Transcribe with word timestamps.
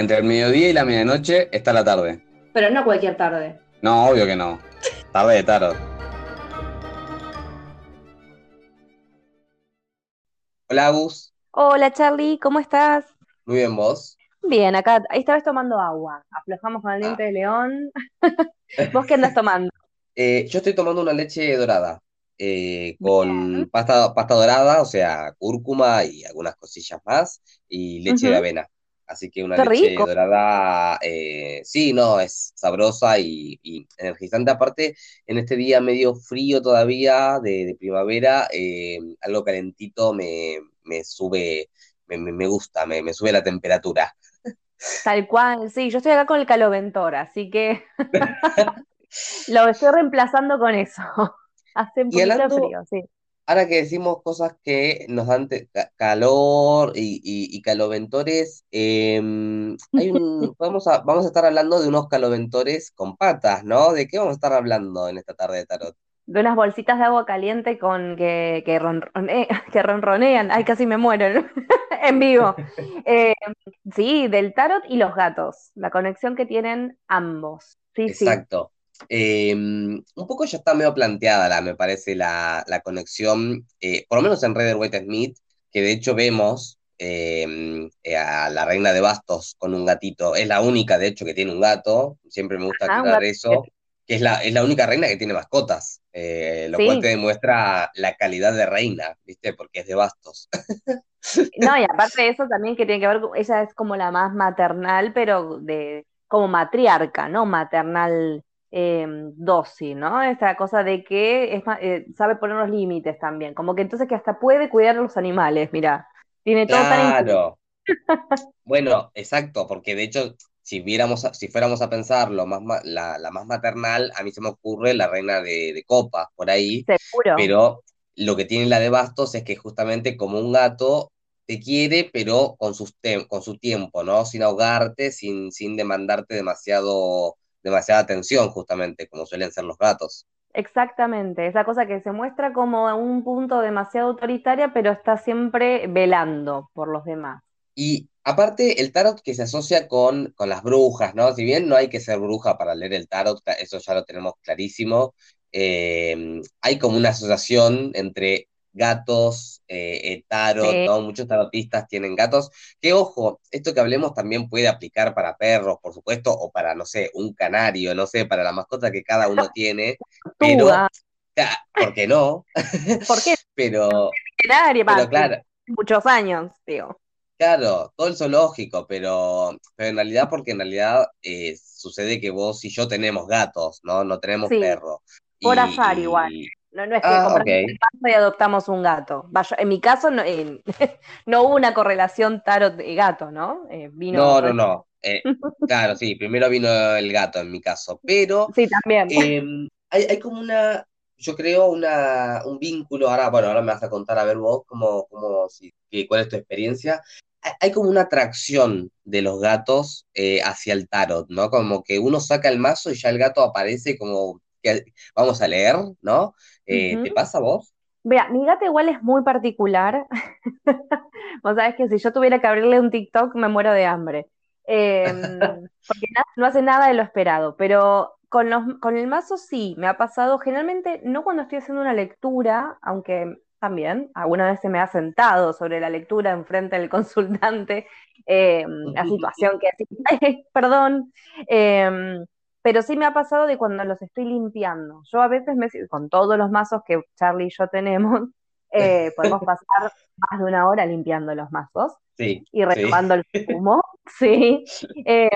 Entre 0.00 0.16
el 0.16 0.24
mediodía 0.24 0.70
y 0.70 0.72
la 0.72 0.86
medianoche 0.86 1.50
está 1.52 1.74
la 1.74 1.84
tarde. 1.84 2.24
Pero 2.54 2.70
no 2.70 2.84
cualquier 2.84 3.18
tarde. 3.18 3.60
No, 3.82 4.06
obvio 4.06 4.24
que 4.24 4.34
no. 4.34 4.58
Tarde 5.12 5.34
de 5.34 5.42
tarot. 5.42 5.76
Hola, 10.70 10.86
Agus. 10.86 11.34
Hola 11.50 11.92
Charlie, 11.92 12.38
¿cómo 12.38 12.60
estás? 12.60 13.04
Muy 13.44 13.56
bien, 13.58 13.76
¿vos? 13.76 14.16
Bien, 14.42 14.74
acá 14.74 15.02
esta 15.12 15.34
vez 15.34 15.44
tomando 15.44 15.78
agua. 15.78 16.24
Aflojamos 16.30 16.80
con 16.80 16.92
el 16.92 17.02
diente 17.02 17.24
de 17.24 17.32
león. 17.32 17.90
¿Vos 18.94 19.04
qué 19.04 19.14
andas 19.14 19.34
tomando? 19.34 19.70
Eh, 20.16 20.46
yo 20.50 20.58
estoy 20.58 20.74
tomando 20.74 21.00
una 21.02 21.12
leche 21.12 21.56
dorada. 21.56 22.00
eh, 22.36 22.96
con 23.00 23.68
pasta, 23.70 24.12
pasta 24.12 24.34
dorada, 24.34 24.82
o 24.82 24.84
sea, 24.84 25.32
cúrcuma 25.38 26.04
y 26.04 26.24
algunas 26.24 26.56
cosillas 26.56 27.00
más, 27.04 27.40
y 27.68 28.00
leche 28.00 28.28
de 28.28 28.36
avena. 28.36 28.66
Así 29.10 29.30
que 29.30 29.42
una 29.42 29.56
Qué 29.56 29.64
leche 29.64 30.02
rico. 30.04 30.06
dorada, 30.06 30.98
eh, 31.02 31.62
sí, 31.64 31.92
no, 31.92 32.20
es 32.20 32.52
sabrosa 32.54 33.18
y, 33.18 33.58
y 33.62 33.88
energizante. 33.98 34.52
Aparte, 34.52 34.96
en 35.26 35.38
este 35.38 35.56
día 35.56 35.80
medio 35.80 36.14
frío 36.14 36.62
todavía 36.62 37.40
de, 37.42 37.66
de 37.66 37.76
primavera, 37.76 38.48
eh, 38.52 38.98
algo 39.20 39.44
calentito 39.44 40.12
me, 40.14 40.58
me 40.84 41.02
sube, 41.04 41.70
me, 42.06 42.18
me- 42.18 42.46
gusta, 42.46 42.86
me, 42.86 43.02
me 43.02 43.12
sube 43.14 43.32
la 43.32 43.42
temperatura. 43.42 44.14
Tal 45.02 45.26
cual, 45.26 45.70
sí, 45.70 45.90
yo 45.90 45.98
estoy 45.98 46.12
acá 46.12 46.26
con 46.26 46.38
el 46.40 46.46
caloventor, 46.46 47.14
así 47.14 47.48
que 47.50 47.84
lo 49.46 49.68
estoy 49.68 49.90
reemplazando 49.92 50.58
con 50.58 50.74
eso. 50.74 51.02
Hace 51.74 52.02
un 52.02 52.12
poquito 52.12 52.42
hablando, 52.42 52.54
frío, 52.54 52.82
sí. 52.88 53.02
Ahora 53.50 53.66
que 53.68 53.76
decimos 53.82 54.22
cosas 54.22 54.54
que 54.62 55.06
nos 55.08 55.26
dan 55.26 55.48
calor 55.96 56.92
y, 56.94 57.16
y, 57.24 57.56
y 57.56 57.62
caloventores, 57.62 58.64
em, 58.70 59.76
hay 59.96 60.10
un, 60.12 60.54
vamos 60.58 60.86
a, 60.86 61.00
vamos 61.00 61.24
a 61.24 61.28
estar 61.28 61.44
hablando 61.44 61.80
de 61.80 61.88
unos 61.88 62.06
caloventores 62.08 62.92
con 62.92 63.16
patas, 63.16 63.64
¿no? 63.64 63.92
¿De 63.92 64.06
qué 64.06 64.18
vamos 64.18 64.32
a 64.32 64.34
estar 64.34 64.52
hablando 64.52 65.08
en 65.08 65.18
esta 65.18 65.34
tarde 65.34 65.58
de 65.58 65.66
tarot? 65.66 65.96
De 66.26 66.40
unas 66.40 66.54
bolsitas 66.54 66.98
de 66.98 67.04
agua 67.06 67.26
caliente 67.26 67.78
con 67.78 68.14
que, 68.16 68.62
que, 68.64 68.78
ronrone- 68.78 69.48
que 69.72 69.82
ronronean. 69.82 70.50
Ay, 70.50 70.64
casi 70.64 70.86
me 70.86 70.96
muero. 70.96 71.44
En 72.02 72.18
vivo. 72.18 72.56
Eh, 73.04 73.34
sí, 73.94 74.26
del 74.28 74.54
tarot 74.54 74.82
y 74.88 74.96
los 74.96 75.14
gatos. 75.14 75.70
La 75.74 75.90
conexión 75.90 76.34
que 76.36 76.46
tienen 76.46 76.98
ambos. 77.08 77.78
Sí, 77.94 78.10
sí. 78.10 78.46
Em, 79.08 80.02
un 80.14 80.26
poco 80.26 80.44
ya 80.44 80.58
está 80.58 80.74
medio 80.74 80.94
planteada, 80.94 81.48
la, 81.48 81.60
me 81.62 81.74
parece, 81.74 82.14
la, 82.14 82.64
la 82.66 82.80
conexión, 82.80 83.66
eh, 83.80 84.04
por 84.08 84.18
lo 84.18 84.22
menos 84.22 84.42
en 84.42 84.54
Rider 84.54 84.76
Waite 84.76 85.00
Smith, 85.00 85.38
que 85.72 85.82
de 85.82 85.92
hecho 85.92 86.14
vemos 86.14 86.78
em, 86.98 87.88
eh, 88.02 88.16
a 88.16 88.50
la 88.50 88.64
reina 88.64 88.92
de 88.92 89.00
bastos 89.00 89.54
con 89.58 89.74
un 89.74 89.86
gatito. 89.86 90.34
Es 90.36 90.46
la 90.46 90.60
única, 90.60 90.98
de 90.98 91.08
hecho, 91.08 91.24
que 91.24 91.34
tiene 91.34 91.52
un 91.52 91.60
gato. 91.60 92.18
Siempre 92.28 92.58
me 92.58 92.66
gusta 92.66 92.86
Ajá, 92.86 92.94
un 93.02 93.08
aclarar 93.08 93.24
eso, 93.24 93.62
que 94.06 94.16
es 94.16 94.20
la, 94.20 94.42
es 94.42 94.52
la 94.52 94.64
única 94.64 94.86
reina 94.86 95.08
que 95.08 95.16
tiene 95.16 95.34
mascotas, 95.34 96.02
eh, 96.12 96.68
lo 96.70 96.78
cual 96.78 97.00
te 97.00 97.08
demuestra 97.08 97.90
la 97.94 98.14
calidad 98.16 98.52
de 98.52 98.66
reina, 98.66 99.16
¿viste? 99.24 99.54
Porque 99.54 99.80
es 99.80 99.86
de 99.86 99.94
bastos. 99.94 100.48
No, 101.56 101.76
y 101.78 101.84
aparte 101.84 102.22
de 102.22 102.28
eso 102.30 102.46
también 102.48 102.76
que 102.76 102.86
tiene 102.86 103.00
que 103.00 103.06
ver 103.06 103.20
ella 103.36 103.62
es 103.62 103.74
como 103.74 103.94
la 103.94 104.10
más 104.10 104.32
maternal, 104.34 105.12
pero 105.12 105.58
de, 105.58 106.06
como 106.26 106.48
matriarca, 106.48 107.28
¿no? 107.28 107.44
Maternal 107.44 108.42
eh, 108.70 109.06
dócil, 109.36 109.98
¿no? 109.98 110.22
Esta 110.22 110.56
cosa 110.56 110.82
de 110.84 111.04
que 111.04 111.54
es, 111.56 111.64
eh, 111.80 112.06
sabe 112.16 112.36
poner 112.36 112.56
los 112.56 112.70
límites 112.70 113.18
también, 113.18 113.54
como 113.54 113.74
que 113.74 113.82
entonces 113.82 114.08
que 114.08 114.14
hasta 114.14 114.38
puede 114.38 114.68
cuidar 114.70 114.96
a 114.96 115.02
los 115.02 115.16
animales, 115.16 115.70
mira, 115.72 116.08
tiene 116.44 116.66
todo 116.66 116.86
tan. 116.88 117.14
Claro. 117.14 117.58
Bueno, 118.64 119.10
exacto, 119.14 119.66
porque 119.66 119.94
de 119.94 120.04
hecho, 120.04 120.36
si 120.62 120.80
viéramos, 120.80 121.22
si 121.32 121.48
fuéramos 121.48 121.82
a 121.82 121.90
pensar 121.90 122.30
lo 122.30 122.46
más, 122.46 122.60
ma- 122.62 122.80
la, 122.84 123.18
la 123.18 123.30
más 123.30 123.46
maternal, 123.46 124.12
a 124.16 124.22
mí 124.22 124.30
se 124.32 124.40
me 124.40 124.48
ocurre 124.50 124.94
la 124.94 125.08
reina 125.08 125.40
de, 125.42 125.72
de 125.72 125.84
copas 125.84 126.28
por 126.36 126.50
ahí, 126.50 126.86
Seguro. 126.86 127.34
pero 127.34 127.82
lo 128.14 128.36
que 128.36 128.44
tiene 128.44 128.66
la 128.66 128.78
de 128.80 128.90
bastos 128.90 129.34
es 129.34 129.44
que 129.44 129.56
justamente 129.56 130.16
como 130.16 130.38
un 130.38 130.52
gato 130.52 131.10
te 131.46 131.58
quiere, 131.60 132.08
pero 132.12 132.54
con 132.58 132.74
sus 132.74 132.94
con 133.28 133.42
su 133.42 133.58
tiempo, 133.58 134.04
¿no? 134.04 134.24
Sin 134.24 134.42
ahogarte, 134.42 135.10
sin, 135.10 135.50
sin 135.52 135.76
demandarte 135.76 136.34
demasiado, 136.36 137.36
demasiada 137.62 138.00
atención, 138.00 138.50
justamente, 138.50 139.08
como 139.08 139.26
suelen 139.26 139.52
ser 139.52 139.64
los 139.64 139.78
gatos. 139.78 140.26
Exactamente, 140.52 141.46
esa 141.46 141.64
cosa 141.64 141.86
que 141.86 142.00
se 142.00 142.10
muestra 142.10 142.52
como 142.52 142.88
a 142.88 142.94
un 142.94 143.22
punto 143.22 143.60
demasiado 143.60 144.08
autoritaria, 144.08 144.72
pero 144.72 144.90
está 144.90 145.16
siempre 145.16 145.86
velando 145.86 146.70
por 146.74 146.88
los 146.88 147.04
demás. 147.04 147.42
Y 147.74 148.08
aparte, 148.24 148.80
el 148.82 148.92
tarot 148.92 149.20
que 149.22 149.34
se 149.34 149.44
asocia 149.44 149.86
con, 149.86 150.32
con 150.36 150.48
las 150.48 150.62
brujas, 150.62 151.14
¿no? 151.14 151.32
Si 151.34 151.44
bien 151.44 151.68
no 151.68 151.76
hay 151.76 151.88
que 151.88 152.00
ser 152.00 152.18
bruja 152.18 152.58
para 152.58 152.74
leer 152.74 152.94
el 152.94 153.08
tarot, 153.08 153.40
eso 153.60 153.78
ya 153.78 153.94
lo 153.94 154.04
tenemos 154.04 154.34
clarísimo, 154.42 155.14
eh, 155.52 156.42
hay 156.60 156.78
como 156.78 156.96
una 156.96 157.10
asociación 157.10 157.92
entre 157.94 158.48
gatos, 158.72 159.62
eh, 159.68 160.00
eh, 160.12 160.24
tarot, 160.28 160.80
Sí, 160.80 160.86
¿no? 160.86 161.00
Muchos 161.00 161.26
tarotistas 161.28 161.88
tienen 161.88 162.14
gatos, 162.16 162.50
que 162.80 162.92
ojo, 162.92 163.40
esto 163.50 163.74
que 163.74 163.80
hablemos 163.80 164.14
también 164.14 164.48
puede 164.48 164.68
aplicar 164.68 165.14
para 165.14 165.36
perros, 165.36 165.78
por 165.82 165.94
supuesto, 165.94 166.32
o 166.32 166.50
para, 166.52 166.74
no 166.74 166.86
sé, 166.86 167.10
un 167.14 167.34
canario, 167.34 167.94
no 167.94 168.06
sé, 168.06 168.26
para 168.26 168.42
la 168.44 168.52
mascota 168.52 168.90
que 168.92 169.02
cada 169.02 169.28
uno 169.28 169.48
tiene, 169.52 170.00
pero, 170.38 170.86
¿por 171.76 171.94
qué 171.94 172.06
no? 172.06 172.46
¿por 173.06 173.22
qué? 173.22 173.36
Pero, 173.54 174.18
claro. 175.08 175.42
muchos 175.66 176.06
años, 176.06 176.52
digo. 176.66 177.00
Claro, 177.38 177.92
todo 177.96 178.08
el 178.08 178.16
zoológico, 178.16 178.86
pero, 178.86 179.52
pero 179.74 179.88
en 179.88 179.96
realidad, 179.96 180.28
porque 180.28 180.50
en 180.50 180.58
realidad 180.58 181.06
eh, 181.22 181.56
sucede 181.56 182.20
que 182.20 182.28
vos 182.30 182.62
y 182.66 182.68
yo 182.70 182.86
tenemos 182.86 183.26
gatos, 183.26 183.80
¿no? 183.82 184.04
No 184.04 184.20
tenemos 184.20 184.50
Sí, 184.50 184.58
perro. 184.58 185.02
por 185.40 185.58
azar 185.58 185.98
igual. 185.98 186.32
Y- 186.32 186.52
No, 186.72 186.86
no 186.86 186.94
es 186.96 187.02
que 187.02 187.08
ah, 187.08 187.22
compramos 187.24 187.40
ok. 187.40 187.48
el 187.48 187.78
paso 187.78 188.08
y 188.08 188.12
adoptamos 188.12 188.68
un 188.68 188.82
gato. 188.82 189.24
Vaya, 189.28 189.56
en 189.58 189.68
mi 189.68 189.80
caso 189.80 190.10
no, 190.10 190.22
eh, 190.22 190.62
no 191.26 191.42
hubo 191.42 191.56
una 191.56 191.74
correlación 191.74 192.42
tarot 192.44 192.80
y 192.80 192.94
gato, 192.94 193.30
¿no? 193.30 193.66
Eh, 193.70 193.90
vino 193.92 194.18
No, 194.20 194.40
no, 194.40 194.52
no. 194.52 194.86
Eh, 195.02 195.22
claro, 195.66 195.96
sí, 195.96 196.14
primero 196.14 196.48
vino 196.48 196.68
el 196.96 197.12
gato 197.12 197.40
en 197.40 197.50
mi 197.50 197.60
caso, 197.60 198.00
pero 198.04 198.48
Sí, 198.54 198.68
también. 198.68 199.08
eh, 199.10 199.68
hay, 199.90 200.04
hay 200.04 200.18
como 200.18 200.40
una, 200.40 200.86
yo 201.16 201.34
creo, 201.34 201.66
una, 201.70 202.42
un 202.44 202.58
vínculo, 202.58 203.08
ahora, 203.10 203.30
bueno, 203.30 203.48
ahora 203.48 203.62
me 203.62 203.72
vas 203.72 203.82
a 203.82 203.90
contar 203.90 204.18
a 204.18 204.24
ver 204.24 204.36
vos 204.36 204.62
cómo, 204.66 205.06
cómo, 205.08 205.48
si, 205.48 205.72
cuál 206.06 206.20
es 206.22 206.28
tu 206.28 206.36
experiencia. 206.36 207.02
Hay, 207.42 207.52
hay 207.60 207.72
como 207.72 207.88
una 207.90 208.02
atracción 208.02 208.90
de 209.04 209.22
los 209.22 209.40
gatos 209.40 210.06
hacia 210.44 210.74
el 210.74 210.88
tarot, 210.88 211.26
¿no? 211.30 211.50
Como 211.50 211.82
que 211.82 211.98
uno 211.98 212.20
saca 212.20 212.48
el 212.48 212.58
mazo 212.58 212.90
y 212.92 212.94
ya 212.94 213.08
el 213.08 213.18
gato 213.18 213.42
aparece 213.42 213.98
como 213.98 214.40
que 214.62 214.84
vamos 215.14 215.40
a 215.42 215.48
leer, 215.48 215.76
¿no? 216.02 216.34
Eh, 216.66 217.02
¿te 217.02 217.10
pasa 217.12 217.38
a 217.38 217.40
vos? 217.40 217.74
Vea, 218.02 218.28
mi 218.28 218.44
gata 218.46 218.64
igual 218.64 218.88
es 218.88 219.02
muy 219.02 219.22
particular. 219.22 220.06
Vos 221.42 221.54
sabés 221.54 221.74
que 221.76 221.88
si 221.88 221.98
yo 221.98 222.12
tuviera 222.12 222.40
que 222.40 222.46
abrirle 222.46 222.80
un 222.80 222.90
TikTok 222.90 223.34
me 223.34 223.48
muero 223.48 223.72
de 223.72 223.84
hambre. 223.84 224.26
Eh, 224.66 225.04
porque 225.86 226.06
no 226.36 226.46
hace 226.46 226.62
nada 226.62 226.88
de 226.88 226.94
lo 226.94 227.02
esperado, 227.02 227.56
pero 227.56 228.14
con 228.28 228.48
los, 228.48 228.62
con 228.80 228.96
el 228.96 229.06
mazo 229.06 229.36
sí, 229.36 229.74
me 229.76 229.86
ha 229.86 229.96
pasado 229.96 230.38
generalmente, 230.38 231.00
no 231.04 231.24
cuando 231.24 231.42
estoy 231.42 231.58
haciendo 231.58 231.82
una 231.82 231.92
lectura, 231.92 232.78
aunque 232.80 233.36
también 233.58 234.10
alguna 234.14 234.50
vez 234.50 234.60
se 234.60 234.68
me 234.68 234.78
ha 234.78 234.86
sentado 234.86 235.52
sobre 235.52 235.80
la 235.80 235.90
lectura 235.90 236.30
enfrente 236.30 236.78
del 236.78 236.88
consultante, 236.88 237.86
eh, 238.24 238.64
la 238.94 239.04
situación 239.04 239.58
que 239.58 239.68
así, 239.68 240.46
perdón, 240.52 241.12
eh, 241.48 242.24
pero 242.62 242.82
sí 242.82 242.96
me 242.96 243.06
ha 243.06 243.12
pasado 243.14 243.46
de 243.46 243.58
cuando 243.58 243.84
los 243.84 244.00
estoy 244.02 244.24
limpiando. 244.24 245.02
Yo 245.12 245.22
a 245.22 245.28
veces 245.28 245.56
me, 245.56 245.68
con 245.88 246.08
todos 246.08 246.36
los 246.38 246.50
mazos 246.50 246.82
que 246.86 247.00
Charlie 247.16 247.46
y 247.46 247.50
yo 247.56 247.68
tenemos, 247.68 248.20
eh, 248.72 249.12
podemos 249.16 249.42
pasar 249.44 249.92
más 250.16 250.40
de 250.40 250.44
una 250.46 250.68
hora 250.68 250.86
limpiando 250.86 251.34
los 251.34 251.50
mazos 251.50 251.92
Sí, 252.16 252.44
y 252.52 252.64
sí. 252.66 252.66
renovando 252.66 253.14
el 253.14 253.24
zumo, 253.46 253.82
sí. 254.18 254.64
Eh, 255.06 255.30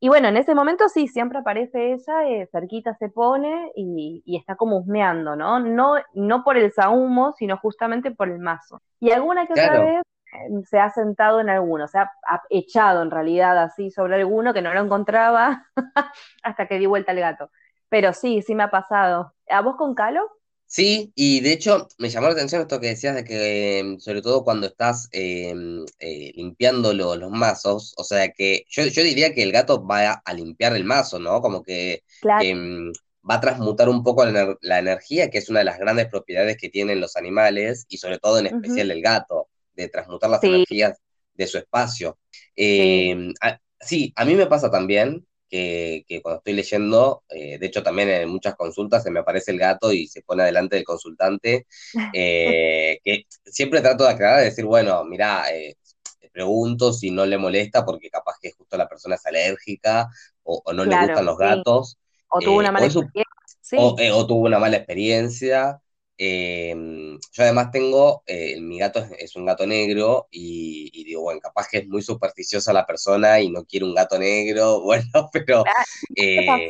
y 0.00 0.08
bueno, 0.08 0.28
en 0.28 0.36
ese 0.36 0.54
momento 0.54 0.88
sí, 0.88 1.08
siempre 1.08 1.38
aparece 1.38 1.92
ella, 1.94 2.28
eh, 2.28 2.48
cerquita 2.52 2.94
se 2.98 3.08
pone 3.08 3.72
y, 3.74 4.22
y 4.26 4.36
está 4.36 4.56
como 4.56 4.78
husmeando, 4.78 5.36
¿no? 5.36 5.58
¿no? 5.60 5.94
No 6.14 6.44
por 6.44 6.58
el 6.58 6.72
sahumo, 6.72 7.32
sino 7.38 7.56
justamente 7.56 8.10
por 8.10 8.28
el 8.28 8.38
mazo. 8.40 8.82
Y 9.00 9.10
alguna 9.12 9.46
que 9.46 9.54
otra 9.54 9.78
vez 9.78 10.02
se 10.68 10.78
ha 10.78 10.90
sentado 10.90 11.40
en 11.40 11.48
alguno, 11.50 11.88
se 11.88 11.98
ha, 11.98 12.10
ha 12.28 12.42
echado 12.50 13.02
en 13.02 13.10
realidad 13.10 13.58
así 13.58 13.90
sobre 13.90 14.16
alguno 14.16 14.52
que 14.54 14.62
no 14.62 14.74
lo 14.74 14.80
encontraba 14.82 15.66
hasta 16.42 16.68
que 16.68 16.78
di 16.78 16.86
vuelta 16.86 17.12
el 17.12 17.20
gato. 17.20 17.50
Pero 17.88 18.12
sí, 18.12 18.42
sí 18.42 18.54
me 18.54 18.64
ha 18.64 18.70
pasado. 18.70 19.34
¿A 19.48 19.62
vos 19.62 19.76
con 19.76 19.94
Calo? 19.94 20.20
Sí, 20.66 21.12
y 21.14 21.40
de 21.40 21.52
hecho 21.52 21.88
me 21.98 22.10
llamó 22.10 22.26
la 22.26 22.34
atención 22.34 22.60
esto 22.60 22.78
que 22.78 22.88
decías 22.88 23.14
de 23.14 23.24
que, 23.24 23.78
em, 23.78 23.98
sobre 24.00 24.20
todo 24.20 24.44
cuando 24.44 24.66
estás 24.66 25.08
em, 25.12 25.84
eh, 25.98 26.32
limpiando 26.34 26.92
lo- 26.92 27.16
los 27.16 27.30
mazos, 27.30 27.94
o 27.96 28.04
sea 28.04 28.30
que 28.32 28.64
yo, 28.68 28.82
yo 28.86 29.02
diría 29.02 29.32
que 29.34 29.42
el 29.42 29.52
gato 29.52 29.86
va 29.86 30.12
a, 30.24 30.34
limpiar 30.34 30.76
el 30.76 30.84
mazo, 30.84 31.18
¿no? 31.18 31.40
Como 31.40 31.62
que 31.62 32.02
Claro, 32.20 32.50
em, 32.50 32.92
va 33.28 33.36
a 33.36 33.40
transmutar 33.40 33.88
un 33.88 34.02
poco 34.02 34.24
la, 34.26 34.30
ener- 34.32 34.58
la 34.60 34.78
energía, 34.78 35.30
que 35.30 35.38
es 35.38 35.48
una 35.48 35.60
de 35.60 35.64
las 35.64 35.78
grandes 35.78 36.08
propiedades 36.08 36.58
que 36.58 36.68
tienen 36.68 37.00
los 37.00 37.16
animales, 37.16 37.86
y 37.88 37.96
sobre 37.98 38.18
todo 38.18 38.38
en 38.38 38.46
especial 38.46 38.90
el 38.90 39.00
gato, 39.02 39.48
de 39.82 39.88
transmutar 39.88 40.30
las 40.30 40.40
Sí, 40.40 40.48
energías 40.48 40.98
de 41.34 41.46
su 41.46 41.58
espacio. 41.58 42.18
sí. 42.30 42.42
Em, 42.56 43.32
a, 43.40 43.58
sí, 43.80 44.12
a 44.16 44.24
mí 44.24 44.34
me 44.34 44.46
pasa 44.46 44.70
también 44.70 45.24
que, 45.48 46.04
que 46.06 46.20
cuando 46.20 46.38
estoy 46.38 46.52
leyendo, 46.54 47.22
eh, 47.30 47.58
de 47.58 47.66
hecho 47.66 47.82
también 47.82 48.08
en 48.10 48.28
muchas 48.28 48.54
consultas 48.54 49.02
se 49.02 49.10
me 49.10 49.20
aparece 49.20 49.52
el 49.52 49.58
gato 49.58 49.92
y 49.92 50.06
se 50.06 50.22
pone 50.22 50.42
adelante 50.42 50.76
del 50.76 50.84
consultante, 50.84 51.66
eh, 52.14 52.98
que 53.04 53.24
siempre 53.44 53.80
trato 53.80 54.04
de 54.04 54.10
aclarar, 54.10 54.40
de 54.40 54.46
decir, 54.46 54.64
bueno, 54.64 55.04
mira, 55.04 55.44
eh, 55.54 55.76
pregunto 56.38 56.92
si 56.92 57.10
no 57.10 57.26
le 57.26 57.36
molesta 57.36 57.84
porque 57.84 58.10
capaz 58.10 58.36
que 58.40 58.52
justo 58.52 58.76
la 58.76 58.88
persona 58.88 59.16
es 59.16 59.26
alérgica 59.26 60.08
o, 60.44 60.62
no 60.72 60.84
le 60.84 60.96
gustan 60.96 61.24
los 61.24 61.36
gatos. 61.36 61.98
O 62.28 62.38
tuvo 62.40 62.58
una 62.58 62.70
mala 62.70 62.86
experiencia. 62.86 64.14
o, 64.14 64.26
tuvo 64.26 64.46
una 64.46 64.58
mala 64.58 64.76
experiencia. 64.76 65.80
Em, 66.20 67.16
yo 67.32 67.42
además 67.44 67.70
tengo, 67.70 68.24
eh, 68.26 68.60
mi 68.60 68.76
gato 68.80 68.98
es, 69.16 69.36
un 69.36 69.46
gato 69.46 69.64
negro 69.68 70.26
y, 70.32 71.04
digo, 71.04 71.22
bueno, 71.22 71.40
capaz 71.40 71.68
que 71.68 71.78
es 71.78 71.86
muy 71.86 72.02
supersticiosa 72.02 72.72
la 72.72 72.84
persona 72.84 73.40
y 73.40 73.50
no 73.50 73.64
quiere 73.64 73.86
un 73.86 73.94
gato 73.94 74.18
negro, 74.18 74.80
bueno, 74.82 75.30
pero 75.32 75.62
eh, 76.16 76.68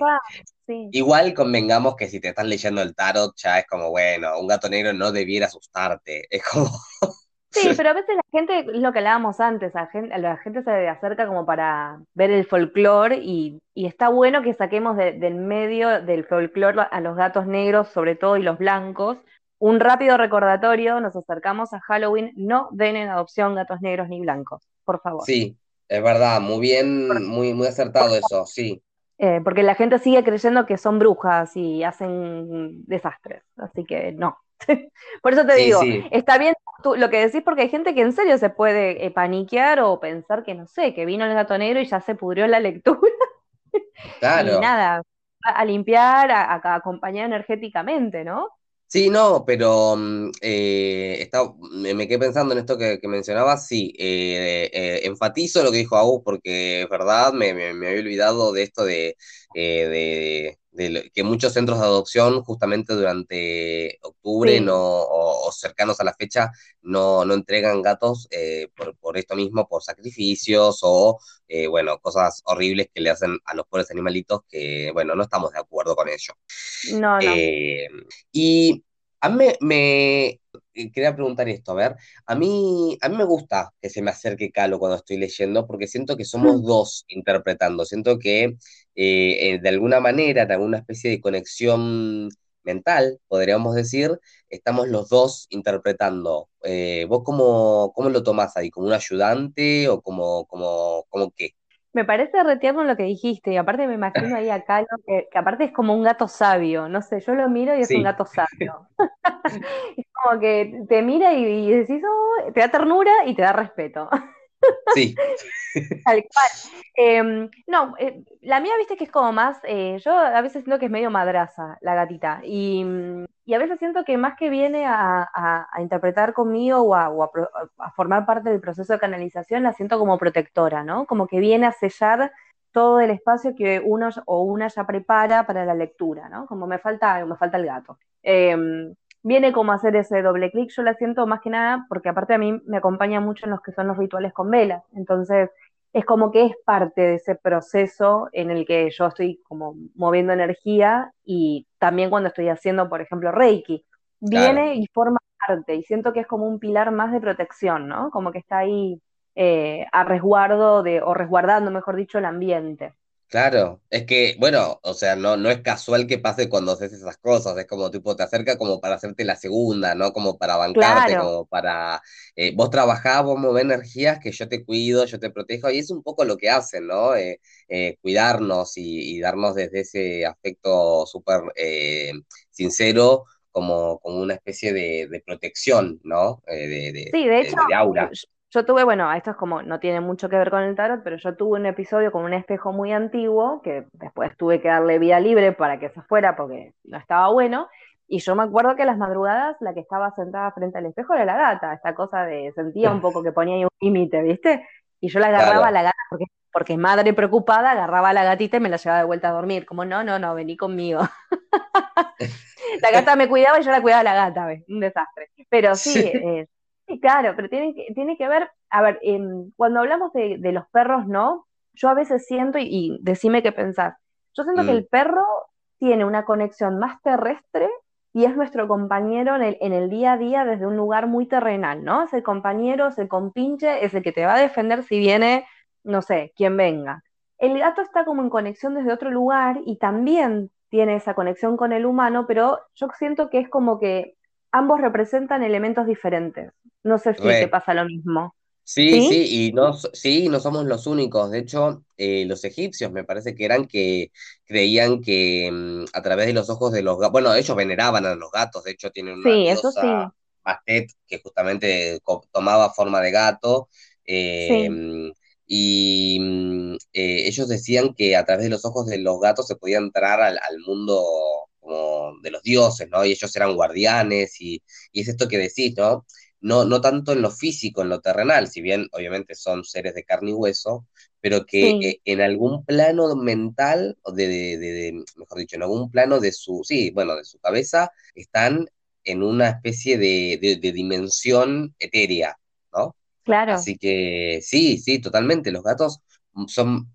igual 0.93 1.33
convengamos 1.33 1.97
que 1.97 2.09
si 2.09 2.21
te 2.21 2.29
estás 2.29 2.45
leyendo 2.45 2.83
el 2.83 2.95
tarot 2.95 3.35
ya 3.37 3.59
es 3.59 3.67
como, 3.67 3.89
bueno, 3.89 4.39
un 4.39 4.49
gato 4.49 4.69
negro 4.69 4.93
no 4.93 5.13
debiera 5.13 5.47
asustarte, 5.47 6.27
es 6.29 6.45
como... 6.45 6.71
Sí, 7.51 7.71
pero 7.77 7.89
a 7.89 7.95
veces 7.95 8.15
la 8.15 8.23
gente, 8.31 8.65
lo 8.79 8.93
que 8.93 8.99
hablábamos 8.99 9.41
antes, 9.41 9.73
la 9.75 9.87
gente, 9.87 10.17
la 10.19 10.37
gente 10.37 10.63
se 10.63 10.87
acerca 10.87 11.27
como 11.27 11.47
para 11.47 11.99
ver 12.13 12.31
el 12.31 12.45
folclore 12.45 13.21
y, 13.23 13.59
está 13.75 14.11
bueno 14.11 14.43
que 14.43 14.53
saquemos 14.53 14.97
del 14.97 15.37
medio 15.37 16.03
del 16.03 16.25
folclore 16.27 16.87
a 16.91 17.01
los 17.01 17.17
gatos 17.17 17.47
negros, 17.47 17.89
sobre 17.89 18.17
todo, 18.17 18.37
y 18.37 18.43
los 18.43 18.59
blancos, 18.59 19.17
un 19.59 19.81
rápido 19.81 20.17
recordatorio, 20.17 21.01
nos 21.01 21.17
acercamos 21.17 21.73
a 21.73 21.81
Halloween, 21.81 22.33
no 22.37 22.69
den 22.73 22.97
en 22.97 23.09
adopción 23.09 23.55
gatos 23.55 23.81
negros 23.81 24.09
ni 24.09 24.21
blancos, 24.21 24.69
por 24.85 25.01
favor. 25.01 25.25
Sí, 25.25 25.57
es 25.89 26.03
verdad, 26.03 26.41
muy 26.41 26.61
bien, 26.61 27.09
muy, 27.27 27.55
muy 27.55 27.67
acertado 27.67 28.15
eso, 28.15 28.47
sí. 28.47 28.83
Eh, 29.19 29.41
porque 29.43 29.65
la 29.65 29.75
gente 29.75 29.99
sigue 29.99 30.23
creyendo 30.23 30.65
que 30.65 30.79
son 30.79 31.01
brujas 31.01 31.57
y 31.57 31.83
hacen 31.83 32.85
desastres, 32.87 33.43
así 33.57 33.85
que 33.85 34.13
no. 34.13 34.39
por 35.23 35.33
eso 35.33 35.45
te 35.45 35.55
digo, 35.55 35.81
está 36.11 36.39
bien 36.39 36.55
tú, 36.83 36.95
lo 36.95 37.11
que 37.11 37.19
decís 37.19 37.43
porque 37.45 37.63
hay 37.63 37.69
gente 37.69 37.95
que 37.95 38.03
en 38.03 38.13
serio 38.13 38.39
se 38.39 38.51
puede 38.51 39.05
eh, 39.05 39.11
paniquear 39.11 39.81
o 39.81 39.99
pensar 39.99 40.45
que, 40.45 40.55
no 40.55 40.67
sé, 40.67 40.95
que 40.95 41.05
vino 41.05 41.25
el 41.25 41.35
gato 41.35 41.59
negro 41.59 41.81
y 41.81 41.87
ya 41.87 42.01
se 42.01 42.15
pudrió 42.15 42.47
la 42.47 42.61
lectura. 42.61 43.01
Claro. 44.21 44.57
y 44.57 44.61
nada, 44.61 45.03
a, 45.43 45.65
limpiar, 45.65 46.31
a 46.31 46.75
acompañar 46.77 47.27
energéticamente, 47.27 48.25
¿no? 48.25 48.49
Sí, 48.91 49.11
no, 49.11 49.45
pero 49.47 49.97
mm, 49.97 50.31
eh, 50.41 51.31
me, 51.95 52.09
quedé 52.09 52.19
pensando 52.19 52.55
en 52.55 52.61
esto 52.61 52.79
que, 52.79 52.99
mencionabas, 53.07 53.67
sí, 53.67 53.93
eh, 53.99 54.71
eh, 54.73 55.01
enfatizo 55.05 55.63
lo 55.63 55.71
que 55.71 55.77
dijo 55.79 55.97
Agus 55.97 56.23
porque 56.25 56.83
es 56.83 56.89
verdad, 56.89 57.35
me, 57.35 57.51
había 57.51 58.01
olvidado 58.01 58.51
de 58.53 58.63
esto 58.63 58.85
de, 58.87 59.17
que 61.13 61.23
muchos 61.25 61.53
centros 61.53 61.79
de 61.79 61.85
adopción 61.85 62.43
justamente 62.43 62.95
durante 62.95 63.99
octubre 64.03 64.61
no, 64.61 64.77
o, 64.77 65.51
cercanos 65.53 66.01
a 66.01 66.05
la 66.05 66.15
fecha 66.15 66.51
no, 66.83 67.25
no 67.25 67.35
entregan 67.35 67.83
gatos 67.83 68.29
por, 68.77 68.97
por, 68.97 69.19
esto 69.19 69.35
mismo, 69.35 69.67
por 69.69 69.83
sacrificios 69.83 70.81
o, 70.83 71.19
bueno, 71.71 71.99
cosas 71.99 72.43
horribles 72.45 72.89
que 72.95 73.01
le 73.01 73.11
hacen 73.11 73.39
a 73.45 73.55
los 73.55 73.67
pobres 73.67 73.91
animalitos 73.91 74.41
que, 74.49 74.91
bueno, 74.93 75.15
no 75.15 75.23
estamos 75.23 75.53
de 75.53 75.59
acuerdo 75.59 75.97
con 75.97 76.09
ello. 76.09 76.35
No, 76.93 77.19
no. 77.19 77.35
y 78.33 78.85
a 79.21 79.29
mí 79.29 79.47
me, 79.61 80.27
eh, 80.27 80.41
quería 80.93 81.15
preguntar 81.15 81.49
esto, 81.49 81.73
a 81.73 81.75
ver, 81.75 81.97
a 82.27 82.35
mí, 82.35 82.97
a 83.01 83.09
mí 83.09 83.17
me 83.17 83.25
gusta 83.25 83.73
que 83.81 83.91
se 83.91 84.03
me 84.03 84.11
acerque 84.11 84.51
Calo 84.51 84.79
cuando 84.79 84.97
estoy 84.97 85.17
leyendo, 85.19 85.67
porque 85.67 85.87
siento 85.87 86.17
que 86.17 86.25
somos 86.25 86.63
mm. 86.63 86.67
dos 86.67 87.05
interpretando, 87.09 87.85
siento 87.85 88.19
que 88.19 88.45
eh, 88.45 88.57
eh, 88.95 89.59
de 89.63 89.69
alguna 89.69 90.01
manera, 90.01 90.43
en 90.43 90.53
alguna 90.53 90.79
especie 90.79 91.11
de 91.11 91.21
conexión 91.21 92.29
mental, 92.65 93.19
podríamos 93.29 93.75
decir, 93.75 94.19
estamos 94.49 94.89
los 94.89 95.09
dos 95.09 95.47
interpretando. 95.51 96.49
¿Vos 97.09 97.23
cómo, 97.25 97.93
cómo, 97.95 98.11
lo 98.11 98.23
tomás 98.23 98.57
ahí? 98.57 98.71
¿Como 98.71 98.87
un 98.89 98.93
ayudante 98.93 99.89
o 99.89 100.03
como, 100.03 100.47
como, 100.47 101.05
como 101.09 101.31
qué? 101.33 101.55
Me 101.95 102.05
parece 102.05 102.43
retierno 102.43 102.85
lo 102.85 102.97
que 102.97 103.05
dijiste, 103.05 103.53
y 103.53 103.57
aparte 103.57 103.87
me 103.87 103.95
imagino 103.95 104.37
ahí 104.37 104.51
a 104.51 104.63
Calo, 104.65 104.87
que, 105.07 105.27
aparte 105.35 105.65
es 105.65 105.73
como 105.73 105.95
un 105.95 106.03
gato 106.03 106.29
sabio, 106.29 106.89
no 106.89 107.01
sé, 107.01 107.21
yo 107.21 107.35
lo 107.35 107.49
miro 107.49 107.75
y 107.75 107.81
es 107.81 107.91
un 107.91 108.03
gato 108.03 108.27
sabio. 108.27 108.89
es 109.97 110.07
como 110.13 110.39
que 110.39 110.85
te 110.89 111.03
mira 111.03 111.33
y, 111.33 111.71
decís, 111.71 112.03
oh", 112.05 112.53
te 112.53 112.61
da 112.61 112.69
ternura 112.71 113.13
y 113.25 113.35
te 113.35 113.43
da 113.43 113.53
respeto. 113.53 114.09
Sí. 114.93 115.15
Tal 116.05 116.25
cual. 116.25 116.73
Em, 116.97 117.49
no, 117.69 117.95
eh, 117.97 118.25
la 118.41 118.59
mía, 118.59 118.73
viste 118.77 118.97
que 118.97 119.05
es 119.05 119.11
como 119.11 119.33
más, 119.33 119.61
eh, 119.63 119.99
yo 120.05 120.11
a 120.19 120.41
veces 120.41 120.65
siento 120.65 120.81
que 120.81 120.87
es 120.87 120.91
medio 120.91 121.13
madraza 121.13 121.79
la 121.81 121.95
gatita, 121.95 122.41
y, 122.43 122.85
a 123.55 123.59
veces 123.59 123.79
siento 123.79 124.05
que 124.05 124.19
más 124.19 124.37
que 124.37 124.51
viene 124.51 124.85
a, 124.87 125.69
interpretar 125.79 126.33
conmigo 126.35 126.81
o, 126.81 126.95
a, 126.95 127.91
formar 127.93 128.27
parte 128.27 128.51
del 128.51 128.61
proceso 128.61 128.93
de 128.93 128.99
canalización, 128.99 129.63
la 129.63 129.73
siento 129.73 129.99
como 129.99 130.19
protectora, 130.19 130.85
¿no? 130.85 131.07
Como 131.07 131.27
que 131.27 131.41
viene 131.41 131.67
a 131.67 131.73
sellar 131.73 132.33
todo 132.73 133.01
el 133.01 133.11
espacio 133.11 133.55
que 133.57 133.81
uno 133.85 134.11
o 134.27 134.43
una 134.43 134.69
ya 134.69 134.87
prepara 134.87 135.47
para 135.47 135.65
la 135.65 135.75
lectura, 135.75 136.29
¿no? 136.29 136.47
Como 136.47 136.67
me 136.67 136.79
falta 136.79 137.25
me 137.25 137.37
falta 137.37 137.57
el 137.57 137.67
gato. 137.67 137.99
Em, 138.23 138.95
viene 139.23 139.53
como 139.53 139.73
a 139.73 139.77
hacer 139.77 139.97
ese 139.97 140.23
doble 140.23 140.51
clic, 140.51 140.71
yo 140.71 140.83
la 140.83 140.95
siento 140.95 141.27
más 141.27 141.41
que 141.41 141.51
nada 141.51 141.87
porque 141.89 142.09
aparte 142.11 142.35
a 142.35 142.39
mí 142.39 142.61
me 142.67 142.79
acompaña 142.79 143.21
mucho 143.21 143.47
en 143.47 143.51
los 143.53 143.63
que 143.63 143.73
son 143.73 143.89
los 143.89 143.97
rituales 143.97 144.33
con 144.33 144.51
velas, 144.51 144.83
entonces 144.93 145.51
es 145.93 146.05
como 146.05 146.31
que 146.31 146.47
es 146.47 146.53
parte 146.65 147.01
de 147.01 147.15
ese 147.15 147.35
proceso 147.35 148.29
en 148.33 148.51
el 148.51 148.67
que 148.67 148.91
yo 148.91 149.07
estoy 149.07 149.41
como 149.49 149.75
moviendo 149.95 150.33
energía 150.33 151.13
y 151.25 151.67
también 151.79 152.11
cuando 152.11 152.29
estoy 152.29 152.49
haciendo, 152.49 152.89
por 152.89 153.01
ejemplo, 153.01 153.33
Reiki, 153.33 153.85
viene 154.21 154.75
y 154.77 154.87
forma 154.93 155.19
parte 155.47 155.75
y 155.75 155.83
siento 155.85 156.13
que 156.13 156.21
es 156.21 156.27
como 156.27 156.47
un 156.47 156.59
pilar 156.59 156.91
más 156.93 157.13
de 157.13 157.21
protección, 157.21 157.89
¿no? 157.89 158.11
Como 158.11 158.33
que 158.33 158.39
está 158.39 158.59
ahí 158.59 159.01
eh, 159.35 159.87
a 159.93 160.05
resguardo 160.05 160.83
de, 160.83 161.01
o 161.03 161.15
resguardando, 161.15 161.71
mejor 161.71 161.97
dicho, 161.97 162.19
el 162.19 162.25
ambiente. 162.25 162.95
Claro, 163.29 163.83
es 163.91 164.07
que, 164.07 164.37
bueno, 164.39 164.81
o 164.83 164.95
sea, 164.95 165.15
no, 165.15 165.37
no 165.37 165.51
es 165.51 165.61
casual 165.61 166.07
que 166.07 166.17
pase 166.19 166.49
cuando 166.49 166.73
haces 166.73 166.95
esas 166.95 167.19
cosas, 167.19 167.59
es 167.59 167.67
como 167.67 167.91
tipo, 167.91 168.17
te 168.17 168.23
acerca 168.23 168.57
como 168.57 168.81
para 168.81 168.95
hacerte 168.95 169.23
la 169.23 169.37
segunda, 169.37 169.95
¿no? 169.95 170.15
Como 170.15 170.39
para 170.39 170.57
bancarte, 170.57 171.15
como 171.19 171.45
para, 171.45 172.01
eh, 172.37 172.55
vos 172.57 172.71
trabajás, 172.71 173.23
vos 173.23 173.39
movés 173.39 173.65
energías, 173.65 174.19
que 174.19 174.33
yo 174.33 174.49
te 174.49 174.65
cuido, 174.65 175.05
yo 175.05 175.21
te 175.21 175.29
protejo, 175.29 175.71
y 175.71 175.79
es 175.79 175.91
un 175.91 176.03
poco 176.03 176.25
lo 176.25 176.39
que 176.39 176.49
hacen, 176.49 176.87
¿no? 176.87 177.15
Eh, 177.17 177.39
eh, 177.69 177.99
cuidarnos 178.01 178.73
y, 178.77 179.21
darnos 179.21 179.55
desde 179.57 179.81
ese 179.81 180.25
aspecto 180.25 181.05
súper 181.05 181.43
sincero, 182.49 183.25
como, 183.51 183.99
como 183.99 184.21
una 184.21 184.35
especie 184.35 184.73
de, 184.73 185.23
protección, 185.27 186.01
¿no? 186.03 186.43
de, 186.47 187.11
sí, 187.13 187.27
de 187.29 187.41
hecho, 187.41 187.57
de 187.69 187.75
aura. 187.75 188.11
Yo 188.51 188.65
tuve, 188.65 188.83
bueno, 188.85 189.13
esto 189.13 189.33
es 189.33 189.37
como, 189.37 189.63
no 189.63 189.79
tiene 189.79 190.01
mucho 190.01 190.29
que 190.31 190.37
ver 190.37 190.51
con 190.51 190.63
el 190.63 190.75
tarot, 190.75 191.03
pero 191.05 191.17
yo 191.17 191.37
tuve 191.37 191.59
un 191.61 191.67
episodio 191.67 192.11
con 192.11 192.25
un 192.25 192.33
espejo 192.33 192.73
muy 192.73 192.93
antiguo, 192.93 193.61
que 193.63 193.87
después 193.93 194.35
tuve 194.39 194.61
que 194.63 194.69
darle 194.69 194.99
vida 194.99 195.21
libre 195.21 195.53
para 195.53 195.79
que 195.79 195.91
se 195.91 196.01
fuera 196.03 196.35
porque 196.35 196.73
no 196.85 196.97
estaba 196.97 197.29
bueno. 197.31 197.69
Y 198.07 198.21
yo 198.21 198.35
me 198.35 198.45
acuerdo 198.45 198.75
que 198.75 198.87
las 198.87 198.97
madrugadas 198.97 199.57
la 199.61 199.75
que 199.75 199.81
estaba 199.81 200.11
sentada 200.13 200.51
frente 200.53 200.79
al 200.79 200.87
espejo 200.87 201.15
era 201.15 201.27
la 201.27 201.37
gata, 201.37 201.75
esta 201.75 201.95
cosa 201.95 202.25
de 202.25 202.53
sentía 202.55 202.91
un 202.91 203.03
poco 203.03 203.23
que 203.23 203.33
ponía 203.33 203.57
ahí 203.57 203.65
un 203.65 203.71
límite, 203.81 204.23
¿viste? 204.23 204.67
Y 204.99 205.09
yo 205.09 205.21
la 205.21 205.27
agarraba 205.29 205.69
a 205.69 205.71
la 205.71 205.83
gata 205.83 205.99
porque, 206.09 206.25
porque 206.51 206.77
madre 206.79 207.13
preocupada 207.13 207.73
agarraba 207.73 208.09
a 208.09 208.13
la 208.15 208.25
gatita 208.25 208.57
y 208.57 208.61
me 208.61 208.71
la 208.71 208.79
llevaba 208.79 209.01
de 209.01 209.07
vuelta 209.07 209.29
a 209.29 209.33
dormir, 209.33 209.67
como 209.67 209.85
no, 209.85 210.03
no, 210.03 210.19
no, 210.19 210.35
vení 210.35 210.57
conmigo. 210.57 211.01
la 212.83 212.91
gata 212.93 213.17
me 213.17 213.29
cuidaba 213.29 213.61
y 213.61 213.63
yo 213.63 213.71
la 213.71 213.83
cuidaba 213.83 214.01
a 214.01 214.05
la 214.05 214.15
gata, 214.15 214.47
¿ves? 214.47 214.65
Un 214.69 214.81
desastre. 214.81 215.31
Pero 215.51 215.75
sí, 215.75 215.99
eh, 215.99 216.47
Sí, 216.89 216.99
claro, 217.01 217.35
pero 217.37 217.51
tiene 217.51 217.75
que, 217.75 217.93
tiene 217.95 218.17
que 218.17 218.27
ver, 218.29 218.51
a 218.71 218.81
ver, 218.81 218.99
cuando 219.57 219.81
hablamos 219.81 220.11
de, 220.15 220.39
los 220.53 220.67
perros, 220.69 221.07
¿no? 221.07 221.47
Yo 221.75 221.91
a 221.91 221.95
veces 221.95 222.27
siento, 222.27 222.59
y, 222.59 222.99
decime 223.03 223.43
qué 223.43 223.53
pensás, 223.53 223.95
yo 224.35 224.43
siento 224.43 224.63
que 224.63 224.73
mm. 224.73 224.77
el 224.77 224.87
perro 224.87 225.25
tiene 225.79 226.07
una 226.07 226.25
conexión 226.25 226.79
más 226.79 227.01
terrestre 227.03 227.69
y 228.15 228.25
es 228.25 228.35
nuestro 228.35 228.67
compañero 228.67 229.37
en 229.37 229.43
el, 229.43 229.59
en 229.61 229.75
el 229.75 229.91
día 229.91 230.15
a 230.15 230.17
día 230.17 230.45
desde 230.47 230.67
un 230.67 230.79
lugar 230.79 231.07
muy 231.09 231.27
terrenal, 231.27 231.85
¿no? 231.85 232.05
Es 232.05 232.15
el 232.15 232.23
compañero, 232.23 232.89
es 232.89 232.99
el 232.99 233.07
compinche, 233.07 233.85
es 233.85 233.93
el 233.93 234.03
que 234.03 234.13
te 234.13 234.25
va 234.25 234.35
a 234.35 234.41
defender 234.41 234.83
si 234.83 234.99
viene, 234.99 235.47
no 235.85 236.01
sé, 236.01 236.33
quien 236.37 236.57
venga. 236.57 237.05
El 237.37 237.59
gato 237.59 237.83
está 237.83 238.07
como 238.07 238.23
en 238.23 238.31
conexión 238.31 238.75
desde 238.75 238.93
otro 238.95 239.11
lugar 239.11 239.61
y 239.67 239.77
también 239.77 240.51
tiene 240.71 240.97
esa 240.97 241.15
conexión 241.15 241.59
con 241.59 241.73
el 241.73 241.85
humano, 241.85 242.27
pero 242.27 242.59
yo 242.75 242.89
siento 242.99 243.29
que 243.29 243.41
es 243.41 243.49
como 243.49 243.79
que 243.79 244.17
ambos 244.53 244.81
representan 244.81 245.43
elementos 245.43 245.87
diferentes. 245.87 246.53
No 246.83 246.99
sé 246.99 247.15
si 247.15 247.23
te 247.23 247.49
pasa 247.49 247.75
lo 247.75 247.85
mismo. 247.85 248.35
Sí, 248.65 249.09
sí, 249.09 249.47
y 249.49 249.53
no, 249.53 249.73
sí, 249.73 250.29
no 250.29 250.41
somos 250.41 250.67
los 250.67 250.87
únicos. 250.87 251.31
De 251.31 251.39
hecho, 251.39 251.85
eh, 251.97 252.27
los 252.27 252.45
egipcios 252.45 252.93
me 252.93 253.03
parece 253.03 253.35
que 253.35 253.47
eran 253.47 253.67
que 253.67 254.13
creían 254.45 255.01
que 255.01 255.51
mm, 255.51 255.85
a 255.95 256.03
través 256.03 256.27
de 256.27 256.35
los 256.35 256.51
ojos 256.51 256.73
de 256.73 256.83
los 256.83 256.99
gatos, 256.99 257.13
bueno, 257.13 257.35
ellos 257.35 257.57
veneraban 257.57 258.05
a 258.05 258.15
los 258.15 258.31
gatos, 258.31 258.65
de 258.65 258.73
hecho 258.73 258.91
tienen 258.91 259.15
una 259.15 259.31
sí, 259.31 259.49
eso 259.49 259.71
sí. 259.73 259.81
que 261.07 261.21
justamente 261.23 262.01
tomaba 262.33 262.71
forma 262.73 263.01
de 263.01 263.11
gato. 263.11 263.69
Eh, 264.05 264.69
y 265.47 266.19
mm, 266.21 266.75
eh, 266.93 267.29
ellos 267.29 267.49
decían 267.49 267.95
que 267.95 268.17
a 268.17 268.25
través 268.25 268.45
de 268.45 268.51
los 268.51 268.65
ojos 268.65 268.87
de 268.87 268.99
los 268.99 269.21
gatos 269.21 269.47
se 269.47 269.57
podía 269.57 269.79
entrar 269.79 270.21
al, 270.21 270.39
al 270.39 270.59
mundo 270.61 271.03
como 272.09 272.21
de 272.23 272.31
los 272.31 272.43
dioses, 272.43 272.89
¿no? 272.91 273.05
Y 273.05 273.13
ellos 273.13 273.35
eran 273.37 273.55
guardianes 273.55 274.41
y, 274.41 274.63
y 274.93 275.01
es 275.03 275.09
esto 275.09 275.29
que 275.29 275.39
decís, 275.39 275.75
¿no? 275.77 276.07
No, 276.41 276.65
no 276.65 276.81
tanto 276.81 277.13
en 277.13 277.23
lo 277.23 277.31
físico, 277.31 277.83
en 277.83 277.89
lo 277.89 278.01
terrenal, 278.01 278.49
si 278.49 278.61
bien 278.63 278.87
obviamente 278.93 279.35
son 279.35 279.65
seres 279.65 279.95
de 279.95 280.05
carne 280.05 280.31
y 280.31 280.35
hueso, 280.35 280.87
pero 281.21 281.45
que 281.47 281.77
Sí, 281.77 281.81
eh, 281.81 282.01
en 282.05 282.21
algún 282.21 282.65
plano 282.65 283.15
mental, 283.17 283.99
o 284.03 284.13
de, 284.13 284.29
de- 284.29 284.57
de- 284.59 284.73
de- 284.73 285.05
mejor 285.17 285.39
dicho, 285.39 285.57
en 285.57 285.63
algún 285.63 285.91
plano 285.91 286.21
de 286.21 286.33
su, 286.33 286.63
sí, 286.65 286.91
bueno, 286.91 287.17
de 287.17 287.25
su 287.25 287.39
cabeza, 287.41 287.91
están 288.15 288.67
en 289.05 289.23
una 289.23 289.49
especie 289.51 289.99
de, 289.99 290.39
dimensión 290.73 291.75
etérea, 291.79 292.37
¿no? 292.73 292.95
claro. 293.25 293.69
Así 293.69 293.79
que 293.79 294.41
sí, 294.43 294.79
sí, 294.79 295.01
totalmente. 295.01 295.51
Los 295.53 295.63
gatos 295.65 296.01
son, 296.49 296.95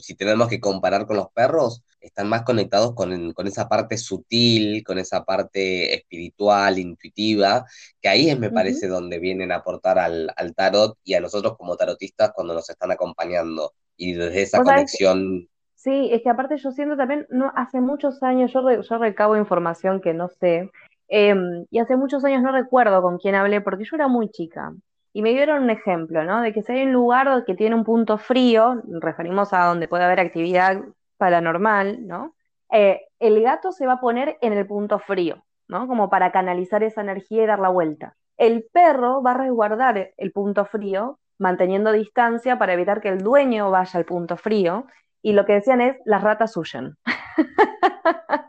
si 0.00 0.14
tenemos 0.16 0.48
que 0.48 0.60
comparar 0.60 1.06
con 1.06 1.16
los 1.16 1.30
perros, 1.32 1.82
están 2.00 2.28
más 2.28 2.42
conectados 2.42 2.94
con, 2.94 3.32
con 3.32 3.46
esa 3.46 3.68
parte 3.68 3.96
sutil, 3.98 4.82
con 4.84 4.98
esa 4.98 5.24
parte 5.24 5.94
espiritual, 5.94 6.78
intuitiva, 6.78 7.64
que 8.00 8.08
ahí 8.08 8.30
es, 8.30 8.38
me 8.38 8.50
parece, 8.50 8.88
donde 8.88 9.18
vienen 9.18 9.52
a 9.52 9.56
aportar 9.56 9.98
al, 9.98 10.32
al 10.36 10.54
tarot 10.54 10.98
y 11.04 11.14
a 11.14 11.20
nosotros 11.20 11.56
como 11.56 11.76
tarotistas 11.76 12.32
cuando 12.34 12.54
nos 12.54 12.68
están 12.70 12.90
acompañando. 12.90 13.74
Y 13.96 14.14
desde 14.14 14.42
esa 14.42 14.62
conexión, 14.62 15.48
Sí, 15.74 16.10
es 16.12 16.22
que 16.22 16.28
aparte 16.30 16.58
yo 16.58 16.72
siento 16.72 16.96
también, 16.96 17.26
no, 17.30 17.52
hace 17.56 17.80
muchos 17.80 18.22
años, 18.22 18.52
yo, 18.52 18.60
re- 18.66 18.82
yo 18.82 18.98
recabo 18.98 19.36
información 19.36 20.00
que 20.00 20.12
no 20.14 20.28
sé, 20.28 20.70
em, 21.08 21.66
y 21.70 21.78
hace 21.78 21.96
muchos 21.96 22.24
años 22.24 22.42
no 22.42 22.52
recuerdo 22.52 23.00
con 23.02 23.18
quién 23.18 23.34
hablé 23.34 23.60
porque 23.62 23.84
yo 23.84 23.96
era 23.96 24.06
muy 24.08 24.28
chica. 24.30 24.72
Y 25.12 25.22
me 25.22 25.30
dieron 25.30 25.64
un 25.64 25.70
ejemplo, 25.70 26.24
¿no? 26.24 26.40
De 26.40 26.52
que 26.52 26.62
si 26.62 26.72
hay 26.72 26.82
un 26.84 26.92
lugar 26.92 27.44
que 27.44 27.54
tiene 27.54 27.74
un 27.74 27.84
punto 27.84 28.18
frío, 28.18 28.80
referimos 29.00 29.52
a 29.52 29.64
donde 29.66 29.88
puede 29.88 30.04
haber 30.04 30.20
actividad 30.20 30.80
paranormal, 31.16 32.06
¿no? 32.06 32.34
Eh, 32.70 33.00
el 33.18 33.42
gato 33.42 33.72
se 33.72 33.86
va 33.86 33.94
a 33.94 34.00
poner 34.00 34.38
en 34.40 34.52
el 34.52 34.66
punto 34.66 34.98
frío, 35.00 35.44
¿no? 35.68 35.88
Como 35.88 36.08
para 36.08 36.30
canalizar 36.30 36.82
esa 36.82 37.00
energía 37.00 37.42
y 37.42 37.46
dar 37.46 37.58
la 37.58 37.68
vuelta. 37.70 38.16
El 38.36 38.64
perro 38.72 39.22
va 39.22 39.32
a 39.32 39.38
resguardar 39.38 40.12
el 40.16 40.32
punto 40.32 40.64
frío, 40.64 41.18
manteniendo 41.38 41.92
distancia 41.92 42.58
para 42.58 42.74
evitar 42.74 43.00
que 43.00 43.08
el 43.08 43.18
dueño 43.18 43.70
vaya 43.70 43.98
al 43.98 44.04
punto 44.04 44.36
frío 44.36 44.86
y 45.22 45.32
lo 45.32 45.44
que 45.44 45.54
decían 45.54 45.80
es, 45.80 45.96
las 46.04 46.22
ratas 46.22 46.56
huyen. 46.56 46.96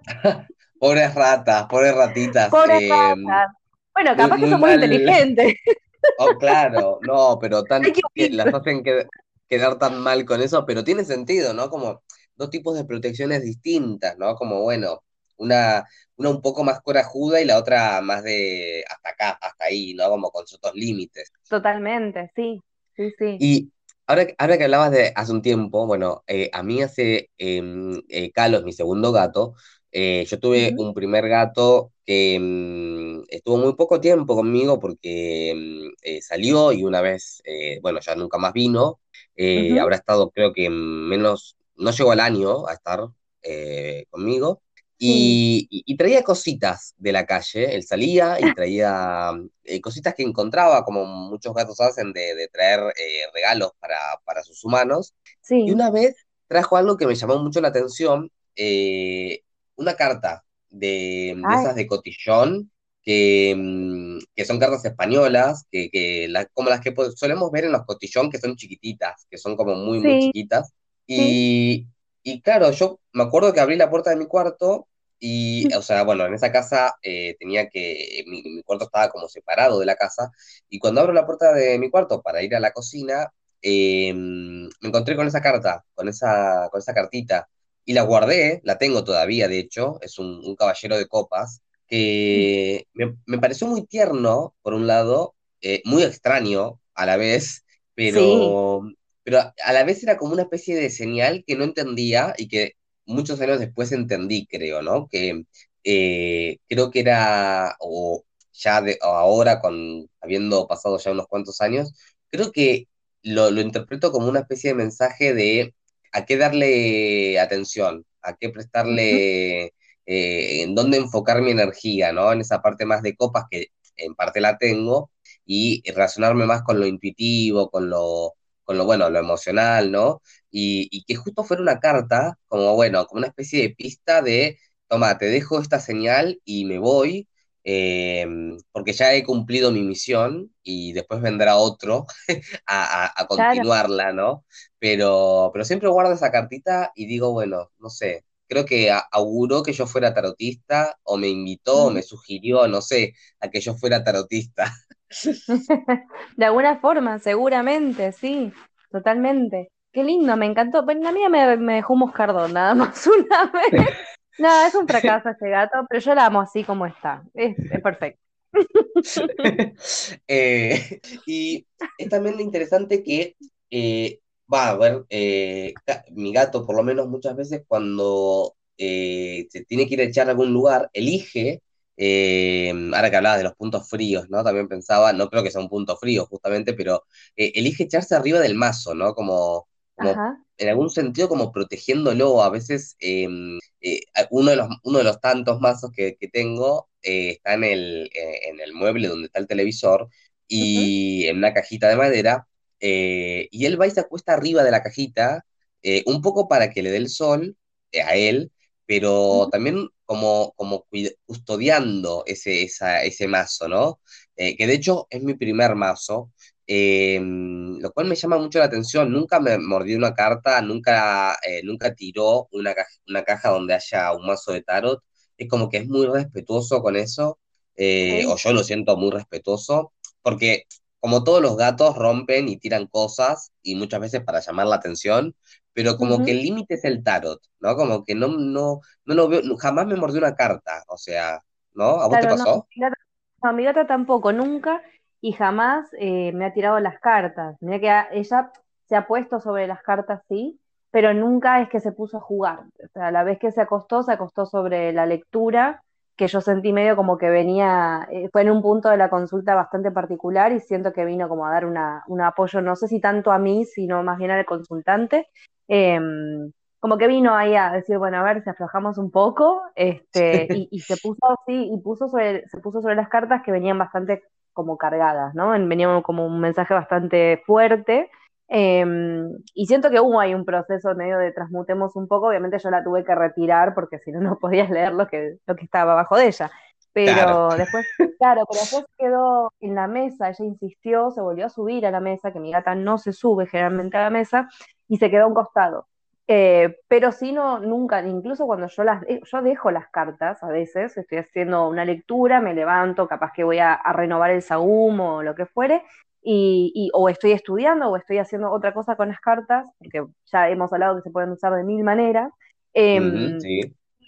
pobres 0.79 1.13
ratas, 1.15 1.65
pobres 1.67 1.95
ratitas, 1.95 2.49
Pobres 2.49 2.81
eh, 2.81 2.89
ratas. 2.89 3.55
Bueno, 3.93 4.15
muy, 4.15 4.17
capaz 4.17 4.35
que 4.37 4.41
muy 4.41 4.49
son 4.49 4.59
muy 4.61 4.69
mal. 4.69 4.83
inteligentes. 4.83 5.55
Oh, 6.15 6.37
claro, 6.37 6.99
no, 7.03 7.37
pero 7.41 7.65
tan, 7.65 7.91
que 8.13 8.29
las 8.29 8.53
hacen 8.53 8.83
que- 8.83 9.07
quedar 9.47 9.79
tan 9.79 9.99
mal 9.99 10.23
con 10.25 10.41
eso, 10.41 10.65
pero 10.65 10.83
tiene 10.83 11.03
sentido, 11.03 11.53
¿no? 11.53 11.69
Como 11.69 12.03
dos 12.35 12.49
tipos 12.49 12.75
de 12.75 12.85
protecciones 12.85 13.41
distintas, 13.43 14.17
¿no? 14.17 14.35
Como, 14.35 14.61
bueno, 14.61 15.03
una, 15.37 15.85
una 16.17 16.29
un 16.29 16.41
poco 16.41 16.63
más 16.63 16.81
corajuda 16.81 17.41
y 17.41 17.45
la 17.45 17.57
otra 17.57 18.01
más 18.01 18.23
de 18.23 18.83
hasta 18.87 19.09
acá, 19.09 19.29
hasta 19.41 19.65
ahí, 19.65 19.93
¿no? 19.95 20.09
Como 20.09 20.29
con 20.31 20.45
ciertos 20.47 20.73
límites. 20.75 21.31
Totalmente, 21.49 22.31
sí, 22.35 22.59
sí, 22.95 23.11
sí. 23.19 23.31
Y 23.37 23.71
ahora, 24.07 24.27
ahora 24.37 24.57
que 24.57 24.63
hablabas 24.65 24.91
de 24.91 25.13
hace 25.15 25.31
un 25.31 25.41
tiempo, 25.41 25.85
bueno, 25.87 26.23
eh, 26.27 26.49
a 26.53 26.63
mí 26.63 26.81
hace, 26.81 27.29
em, 27.37 28.01
eh, 28.09 28.31
Carlos, 28.31 28.63
mi 28.63 28.73
segundo 28.73 29.11
gato, 29.11 29.55
eh, 29.91 30.25
yo 30.25 30.39
tuve 30.39 30.73
un 30.77 30.93
primer 30.93 31.27
gato 31.27 31.91
que 32.05 32.35
em, 32.35 33.23
estuvo 33.29 33.57
muy 33.57 33.73
poco 33.75 33.99
tiempo 34.01 34.35
conmigo 34.35 34.79
porque 34.79 35.51
em, 35.51 35.91
eh, 36.01 36.21
salió 36.21 36.71
y 36.71 36.83
una 36.83 37.01
vez, 37.01 37.41
eh, 37.45 37.79
bueno, 37.81 37.99
ya 38.01 38.15
nunca 38.15 38.37
más 38.37 38.53
vino, 38.53 38.99
eh, 39.35 39.79
ujú, 39.79 39.79
habrá 39.79 39.95
estado 39.97 40.31
creo 40.31 40.53
que 40.53 40.69
menos, 40.69 41.57
no 41.75 41.91
llegó 41.91 42.11
al 42.11 42.19
año 42.19 42.67
a 42.67 42.73
estar 42.73 43.01
eh, 43.43 44.05
conmigo. 44.09 44.61
Y, 45.03 45.67
y- 45.71 45.83
y 45.87 45.97
traía 45.97 46.21
cositas 46.23 46.93
de 46.97 47.11
la 47.11 47.25
calle, 47.25 47.73
él 47.75 47.83
salía 47.83 48.39
y 48.39 48.51
traía 48.53 49.31
eh, 49.63 49.81
cositas 49.81 50.13
que 50.15 50.21
encontraba, 50.23 50.83
como 50.85 51.05
muchos 51.05 51.53
gatos 51.55 51.79
hacen, 51.81 52.13
de, 52.13 52.35
de 52.35 52.47
traer 52.49 52.79
eh, 52.97 53.23
regalos 53.33 53.71
para, 53.79 53.97
para 54.25 54.43
sus 54.43 54.63
humanos. 54.63 55.13
Y 55.63 55.71
sí. 55.71 55.73
una 55.73 55.89
vez 55.91 56.15
trajo 56.47 56.77
algo 56.77 56.97
que 56.97 57.07
me 57.07 57.15
llamó 57.15 57.37
mucho 57.43 57.61
la 57.61 57.69
atención, 57.69 58.31
eh, 58.55 59.41
una 59.81 59.95
carta 59.95 60.43
de, 60.69 61.35
de 61.47 61.55
Ay, 61.55 61.55
esas 61.55 61.75
de 61.75 61.87
cotillón, 61.87 62.71
que, 63.03 63.55
mm, 63.57 64.19
que 64.35 64.45
son 64.45 64.59
cartas 64.59 64.85
españolas, 64.85 65.65
que, 65.71 65.89
que 65.89 66.27
la- 66.29 66.45
como 66.47 66.69
las 66.69 66.81
que 66.81 66.93
solemos 67.15 67.51
ver 67.51 67.65
en 67.65 67.71
los 67.73 67.85
cotillón, 67.85 68.29
que 68.31 68.39
son 68.39 68.55
chiquititas, 68.55 69.25
que 69.29 69.37
son 69.37 69.55
como 69.57 69.75
muy, 69.75 69.99
muy 69.99 70.17
sí, 70.17 70.19
chiquitas. 70.19 70.71
sí. 71.15 71.41
Y, 71.47 71.87
y 72.23 72.41
claro, 72.41 72.71
yo 72.71 72.99
me 73.13 73.23
acuerdo 73.23 73.53
que 73.53 73.59
abrí 73.59 73.75
la 73.75 73.89
puerta 73.89 74.11
de 74.11 74.15
mi 74.17 74.27
cuarto 74.27 74.87
y, 75.19 75.71
o 75.75 75.81
sea, 75.81 76.03
bueno, 76.03 76.25
en 76.25 76.33
esa 76.33 76.51
casa 76.51 76.95
eh, 77.03 77.35
tenía 77.39 77.69
que, 77.69 78.23
mi, 78.27 78.41
mi 78.43 78.63
cuarto 78.63 78.85
estaba 78.85 79.09
como 79.09 79.27
separado 79.29 79.79
de 79.79 79.85
la 79.85 79.95
casa, 79.95 80.31
y 80.69 80.79
cuando 80.79 81.01
abro 81.01 81.13
la 81.13 81.25
puerta 81.25 81.53
de 81.53 81.77
mi 81.79 81.89
cuarto 81.89 82.21
para 82.21 82.41
ir 82.43 82.55
a 82.55 82.59
la 82.59 82.71
cocina, 82.73 83.31
eh, 83.61 84.13
me 84.13 84.69
encontré 84.81 85.15
con 85.15 85.27
esa 85.27 85.41
carta, 85.41 85.85
con 85.93 86.07
esa, 86.09 86.69
con 86.71 86.79
esa 86.79 86.93
cartita, 86.93 87.47
y 87.85 87.93
la 87.93 88.03
guardé, 88.03 88.61
la 88.63 88.77
tengo 88.77 89.03
todavía, 89.03 89.47
de 89.47 89.59
hecho, 89.59 89.99
es 90.01 90.19
un, 90.19 90.41
un 90.45 90.55
caballero 90.55 90.97
de 90.97 91.07
copas, 91.07 91.61
que 91.87 92.87
me, 92.93 93.15
me 93.25 93.37
pareció 93.39 93.67
muy 93.67 93.85
tierno, 93.85 94.55
por 94.61 94.73
un 94.73 94.87
lado, 94.87 95.35
eh, 95.61 95.81
muy 95.85 96.03
extraño 96.03 96.79
a 96.95 97.05
la 97.05 97.17
vez, 97.17 97.65
Sí, 98.07 98.59
pero, 98.75 98.83
pero 99.23 99.39
a 99.39 99.53
a 99.65 99.73
la 99.73 99.83
vez 99.83 100.03
era 100.03 100.17
como 100.17 100.33
una 100.33 100.43
especie 100.43 100.75
de 100.75 100.89
señal 100.89 101.43
que 101.45 101.55
no 101.55 101.63
entendía 101.63 102.33
y 102.37 102.47
que 102.47 102.73
muchos 103.05 103.41
años 103.41 103.59
después 103.59 103.91
entendí, 103.91 104.45
creo, 104.47 104.81
¿no? 104.81 105.07
Que 105.07 105.43
eh, 105.83 106.57
creo 106.67 106.91
que 106.91 106.99
era, 107.01 107.75
o 107.79 108.23
ya 108.53 108.81
de, 108.81 108.99
o 109.01 109.05
ahora, 109.07 109.59
con, 109.61 110.07
habiendo 110.21 110.67
pasado 110.67 110.97
ya 110.99 111.11
unos 111.11 111.27
cuantos 111.27 111.61
años, 111.61 111.93
creo 112.29 112.51
que 112.51 112.87
lo, 113.23 113.51
lo 113.51 113.61
interpreto 113.61 114.11
como 114.11 114.27
una 114.27 114.41
especie 114.41 114.71
de 114.71 114.75
mensaje 114.75 115.33
de 115.33 115.73
a 116.11 116.25
qué 116.25 116.37
darle 116.37 117.39
atención, 117.39 118.05
a 118.21 118.35
qué 118.35 118.49
prestarle, 118.49 119.65
eh, 120.05 120.61
en 120.63 120.75
dónde 120.75 120.97
enfocar 120.97 121.41
mi 121.41 121.51
energía, 121.51 122.11
¿no? 122.11 122.31
En 122.31 122.41
esa 122.41 122.61
parte 122.61 122.85
más 122.85 123.01
de 123.01 123.15
copas 123.15 123.45
que 123.49 123.67
en 123.97 124.15
parte 124.15 124.41
la 124.41 124.57
tengo, 124.57 125.11
y 125.45 125.83
relacionarme 125.91 126.45
más 126.45 126.63
con 126.63 126.79
lo 126.79 126.85
intuitivo, 126.87 127.69
con 127.69 127.89
lo, 127.89 128.33
con 128.63 128.77
lo 128.77 128.85
bueno, 128.85 129.09
lo 129.09 129.19
emocional, 129.19 129.91
¿no? 129.91 130.21
y, 130.51 130.87
y 130.91 131.03
que 131.03 131.15
justo 131.15 131.43
fuera 131.43 131.61
una 131.63 131.79
carta, 131.79 132.37
como 132.47 132.75
bueno, 132.75 133.05
como 133.05 133.19
una 133.19 133.27
especie 133.27 133.61
de 133.61 133.75
pista 133.75 134.21
de, 134.21 134.57
toma, 134.87 135.17
te 135.17 135.25
dejo 135.27 135.59
esta 135.59 135.79
señal 135.79 136.41
y 136.45 136.65
me 136.65 136.79
voy, 136.79 137.27
eh, 137.63 138.25
porque 138.71 138.93
ya 138.93 139.13
he 139.13 139.23
cumplido 139.23 139.71
mi 139.71 139.81
misión 139.83 140.53
y 140.63 140.93
después 140.93 141.21
vendrá 141.21 141.57
otro 141.57 142.05
a, 142.65 143.05
a, 143.05 143.13
a 143.23 143.27
claro. 143.35 143.63
continuarla, 143.67 144.13
¿no? 144.13 144.45
Pero, 144.79 145.49
pero 145.53 145.65
siempre 145.65 145.89
guardo 145.89 146.13
esa 146.13 146.31
cartita 146.31 146.91
y 146.95 147.05
digo, 147.07 147.31
bueno, 147.33 147.71
no 147.79 147.89
sé, 147.89 148.25
creo 148.47 148.65
que 148.65 148.91
auguró 149.11 149.63
que 149.63 149.73
yo 149.73 149.87
fuera 149.87 150.13
tarotista 150.13 150.97
o 151.03 151.17
me 151.17 151.27
invitó, 151.29 151.85
o 151.87 151.91
me 151.91 152.01
ujú. 152.01 152.03
sugirió, 152.03 152.67
no 152.67 152.81
sé, 152.81 153.13
a 153.39 153.49
que 153.49 153.61
yo 153.61 153.75
fuera 153.75 154.03
tarotista. 154.03 154.73
De 156.37 156.45
alguna 156.45 156.79
forma, 156.79 157.19
seguramente, 157.19 158.11
sí, 158.11 158.53
totalmente. 158.91 159.69
Qué 159.91 160.03
lindo, 160.03 160.37
me 160.37 160.45
encantó. 160.45 160.83
Bueno, 160.85 161.01
la 161.03 161.11
mía 161.11 161.29
me, 161.29 161.57
me 161.57 161.75
dejó 161.75 161.93
un 161.93 161.99
moscardón, 161.99 162.53
nada 162.53 162.73
más 162.75 163.05
una 163.07 163.45
vez. 163.51 163.89
No, 164.37 164.65
es 164.65 164.75
un 164.75 164.87
fracaso 164.87 165.29
este 165.29 165.49
gato, 165.49 165.85
pero 165.89 166.01
yo 166.01 166.15
la 166.15 166.25
amo 166.25 166.41
así 166.41 166.63
como 166.63 166.85
está. 166.85 167.23
Es, 167.33 167.57
es 167.71 167.81
perfecto. 167.81 168.21
Eh, 170.27 170.99
y 171.25 171.65
es 171.97 172.09
también 172.09 172.39
interesante 172.39 173.03
que 173.03 173.35
eh, 173.69 174.19
va 174.53 174.69
a 174.69 174.77
ver, 174.77 175.05
eh, 175.09 175.73
mi 176.11 176.33
gato 176.33 176.65
por 176.65 176.75
lo 176.75 176.83
menos 176.83 177.07
muchas 177.07 177.35
veces 177.35 177.63
cuando 177.67 178.55
eh, 178.77 179.47
se 179.49 179.65
tiene 179.65 179.87
que 179.87 179.93
ir 179.95 180.01
a 180.01 180.03
echar 180.05 180.27
a 180.27 180.31
algún 180.31 180.53
lugar, 180.53 180.89
elige, 180.93 181.61
eh, 181.97 182.71
ahora 182.93 183.09
que 183.09 183.17
hablabas 183.17 183.37
de 183.39 183.43
los 183.45 183.55
puntos 183.55 183.89
fríos, 183.89 184.29
¿no? 184.29 184.43
También 184.43 184.67
pensaba, 184.67 185.13
no 185.13 185.29
creo 185.29 185.43
que 185.43 185.51
sea 185.51 185.61
un 185.61 185.69
punto 185.69 185.97
frío 185.97 186.25
justamente, 186.25 186.73
pero 186.73 187.05
eh, 187.35 187.51
elige 187.55 187.83
echarse 187.83 188.15
arriba 188.15 188.39
del 188.39 188.55
mazo, 188.55 188.93
¿no? 188.95 189.13
Como, 189.15 189.67
como 189.95 190.23
en 190.57 190.69
algún 190.69 190.89
sentido 190.89 191.29
como 191.29 191.51
protegiéndolo, 191.51 192.43
a 192.43 192.49
veces 192.49 192.95
eh, 192.99 193.27
eh, 193.81 194.01
uno 194.29 194.51
de 194.51 194.57
los, 194.57 194.69
uno 194.83 194.99
de 194.99 195.03
los 195.03 195.19
tantos 195.21 195.59
mazos 195.59 195.91
que, 195.91 196.15
que 196.19 196.27
tengo 196.27 196.89
eh, 197.01 197.31
está 197.31 197.53
en 197.55 197.63
el, 197.63 198.09
eh, 198.13 198.49
en 198.49 198.59
el 198.59 198.73
mueble 198.73 199.07
donde 199.07 199.27
está 199.27 199.39
el 199.39 199.47
televisor 199.47 200.09
y 200.47 201.25
en 201.27 201.37
una 201.37 201.53
cajita 201.53 201.87
de 201.89 201.95
madera, 201.95 202.47
y 202.79 203.65
él 203.65 203.79
va 203.79 203.87
y 203.87 203.91
se 203.91 203.99
acuesta 204.01 204.33
arriba 204.33 204.63
de 204.63 204.71
la 204.71 204.83
cajita, 204.83 205.45
un 206.05 206.21
poco 206.21 206.47
para 206.47 206.69
que 206.71 206.81
le 206.83 206.91
dé 206.91 206.97
el 206.97 207.09
sol 207.09 207.55
a 208.05 208.15
él, 208.15 208.51
pero 208.85 209.47
también 209.51 209.87
como, 210.05 210.53
como 210.57 210.85
custodiando 211.25 212.23
ese, 212.25 212.63
esa, 212.63 213.03
ese 213.03 213.27
mazo, 213.27 213.67
¿no? 213.69 213.99
Que 214.35 214.55
de 214.67 214.73
hecho 214.73 215.07
es 215.09 215.23
mi 215.23 215.35
primer 215.35 215.75
mazo. 215.75 216.31
Em, 216.75 217.79
lo 217.79 217.91
cual 217.91 218.07
me 218.07 218.15
llama 218.15 218.37
mucho 218.37 218.59
la 218.59 218.65
atención. 218.65 219.11
Nunca 219.11 219.39
me 219.39 219.57
mordió 219.57 219.97
una 219.97 220.13
carta, 220.13 220.61
nunca, 220.61 221.35
eh, 221.43 221.61
nunca 221.63 221.93
tiró 221.95 222.47
una 222.51 222.73
caja, 222.73 222.89
una 223.07 223.23
caja 223.23 223.49
donde 223.49 223.73
haya 223.73 224.13
un 224.13 224.25
mazo 224.25 224.51
de 224.53 224.61
tarot. 224.63 225.03
Es 225.37 225.49
como 225.49 225.69
que 225.69 225.77
es 225.77 225.87
muy 225.87 226.05
respetuoso 226.07 226.81
con 226.81 226.95
eso, 226.95 227.39
eh, 227.75 228.25
o 228.27 228.37
yo 228.37 228.53
lo 228.53 228.63
siento 228.63 228.95
muy 228.97 229.11
respetuoso, 229.11 229.93
porque 230.21 230.63
como 230.99 231.23
todos 231.23 231.41
los 231.41 231.57
gatos 231.57 231.95
rompen 231.97 232.47
y 232.47 232.57
tiran 232.57 232.87
cosas, 232.87 233.51
y 233.63 233.75
muchas 233.75 233.99
veces 233.99 234.23
para 234.23 234.39
llamar 234.39 234.67
la 234.67 234.75
atención, 234.75 235.35
pero 235.73 235.97
como 235.97 236.23
que 236.23 236.31
el 236.31 236.43
límite 236.43 236.75
es 236.75 236.83
el 236.85 237.03
tarot, 237.03 237.41
¿no? 237.59 237.75
Como 237.75 238.03
que 238.03 238.13
no, 238.15 238.27
no, 238.27 238.81
no 239.05 239.15
lo 239.15 239.27
veo, 239.27 239.41
jamás 239.57 239.87
me 239.87 239.95
mordió 239.95 240.19
una 240.19 240.35
carta, 240.35 240.83
o 240.87 240.97
sea, 240.97 241.41
¿no? 241.73 242.01
¿A 242.01 242.07
vos 242.07 242.19
te 242.19 242.27
pasó? 242.27 242.67
No, 242.77 243.49
a 243.49 243.53
mi 243.53 243.63
gata 243.63 243.87
tampoco, 243.87 244.31
nunca, 244.31 244.81
y 245.21 245.33
jamás 245.33 245.89
eh, 245.97 246.31
me 246.33 246.45
ha 246.45 246.53
tirado 246.53 246.79
las 246.79 246.99
cartas. 246.99 247.55
Mira 247.61 247.79
que 247.79 248.19
ella 248.19 248.51
se 248.85 248.95
ha 248.95 249.07
puesto 249.07 249.39
sobre 249.39 249.67
las 249.67 249.81
cartas, 249.83 250.21
sí, 250.27 250.59
pero 250.91 251.13
nunca 251.13 251.61
es 251.61 251.69
que 251.69 251.79
se 251.79 251.91
puso 251.91 252.17
a 252.17 252.21
jugar. 252.21 252.59
O 252.83 252.87
sea, 252.93 253.11
la 253.11 253.23
vez 253.23 253.39
que 253.39 253.51
se 253.51 253.61
acostó, 253.61 254.03
se 254.03 254.11
acostó 254.11 254.45
sobre 254.45 254.91
la 254.91 255.05
lectura 255.05 255.83
que 256.21 256.27
yo 256.27 256.41
sentí 256.41 256.71
medio 256.73 256.95
como 256.95 257.17
que 257.17 257.29
venía, 257.29 258.07
eh, 258.11 258.29
fue 258.31 258.41
en 258.41 258.51
un 258.51 258.61
punto 258.61 258.89
de 258.89 258.97
la 258.97 259.09
consulta 259.09 259.55
bastante 259.55 259.91
particular 259.91 260.51
y 260.51 260.59
siento 260.59 260.93
que 260.93 261.05
vino 261.05 261.27
como 261.27 261.47
a 261.47 261.51
dar 261.51 261.65
una, 261.65 262.03
un 262.07 262.21
apoyo, 262.21 262.61
no 262.61 262.75
sé 262.75 262.87
si 262.87 262.99
tanto 262.99 263.31
a 263.31 263.39
mí, 263.39 263.65
sino 263.65 264.03
más 264.03 264.19
bien 264.19 264.29
al 264.29 264.45
consultante. 264.45 265.29
Em, 265.67 266.51
como 266.79 266.97
que 266.97 267.07
vino 267.07 267.33
ahí 267.35 267.55
a 267.55 267.71
decir, 267.71 267.97
bueno, 267.97 268.17
a 268.17 268.23
ver 268.23 268.43
si 268.43 268.49
aflojamos 268.49 268.97
un 268.97 269.09
poco, 269.09 269.61
este, 269.75 270.47
y, 270.69 270.79
se 270.81 270.97
puso 270.97 271.19
así, 271.31 271.71
y 271.73 271.77
puso 271.79 272.07
sobre, 272.07 272.47
se 272.49 272.59
puso 272.59 272.81
sobre 272.81 272.95
las 272.95 273.09
cartas 273.09 273.41
que 273.43 273.51
venían 273.51 273.77
bastante 273.77 274.23
como 274.53 274.77
cargadas, 274.77 275.33
¿no? 275.35 275.49
Venía 275.51 276.01
como 276.03 276.25
un 276.25 276.39
mensaje 276.39 276.73
bastante 276.73 277.41
fuerte, 277.45 278.09
Em, 278.53 279.31
y 279.53 279.65
siento 279.65 279.89
que 279.89 280.01
hubo 280.01 280.19
ahí 280.19 280.33
un 280.33 280.43
proceso 280.43 280.93
medio 280.93 281.17
de 281.17 281.31
transmutemos 281.31 281.95
un 281.95 282.09
poco, 282.09 282.27
obviamente 282.27 282.59
yo 282.59 282.69
la 282.69 282.83
tuve 282.83 283.05
que 283.05 283.15
retirar 283.15 283.73
porque 283.73 283.97
si 283.99 284.11
no, 284.11 284.19
no 284.19 284.37
podías 284.37 284.69
leer 284.89 284.91
lo 284.91 285.07
que, 285.07 285.37
lo 285.47 285.55
que 285.55 285.63
estaba 285.63 285.93
abajo 285.93 286.17
de 286.17 286.27
ella. 286.27 286.51
Pero 286.91 287.47
después, 287.57 287.87
claro, 288.19 288.43
pero 288.49 288.59
después 288.59 288.85
quedó 288.97 289.53
en 289.61 289.75
la 289.75 289.87
mesa, 289.87 290.27
ella 290.27 290.43
insistió, 290.43 291.11
se 291.11 291.21
volvió 291.21 291.45
a 291.45 291.49
subir 291.49 291.85
a 291.85 291.91
la 291.91 292.01
mesa, 292.01 292.33
que 292.33 292.41
mi 292.41 292.51
gata 292.51 292.75
no 292.75 292.97
se 292.97 293.13
sube 293.13 293.47
generalmente 293.47 293.95
a 293.95 294.01
la 294.01 294.09
mesa, 294.09 294.49
y 294.89 294.97
se 294.97 295.09
quedó 295.09 295.23
a 295.23 295.27
un 295.27 295.33
costado. 295.33 295.87
Eh, 296.27 296.77
pero 296.87 297.11
si 297.11 297.31
no, 297.31 297.59
nunca, 297.59 298.05
incluso 298.07 298.45
cuando 298.45 298.67
yo 298.67 298.83
las 298.83 299.03
yo 299.07 299.41
dejo 299.41 299.71
las 299.71 299.89
cartas 299.89 300.41
a 300.43 300.47
veces, 300.47 300.95
estoy 300.95 301.17
haciendo 301.17 301.67
una 301.67 301.83
lectura, 301.83 302.39
me 302.39 302.53
levanto, 302.53 303.07
capaz 303.07 303.33
que 303.33 303.43
voy 303.43 303.57
a, 303.57 303.73
a 303.73 303.91
renovar 303.91 304.31
el 304.31 304.41
sagum 304.41 304.99
o 304.99 305.23
lo 305.23 305.35
que 305.35 305.45
fuere, 305.45 305.83
y, 306.23 306.89
o 306.93 307.09
estoy 307.09 307.31
estudiando 307.31 307.89
o 307.89 307.97
estoy 307.97 308.19
haciendo 308.19 308.51
otra 308.51 308.73
cosa 308.73 308.95
con 308.95 309.09
las 309.09 309.19
cartas, 309.19 309.67
porque 309.77 310.05
ya 310.31 310.49
hemos 310.49 310.71
hablado 310.71 310.95
que 310.97 311.01
se 311.01 311.11
pueden 311.11 311.31
usar 311.31 311.53
de 311.53 311.63
mil 311.63 311.83
maneras. 311.83 312.31
Em, 312.73 313.37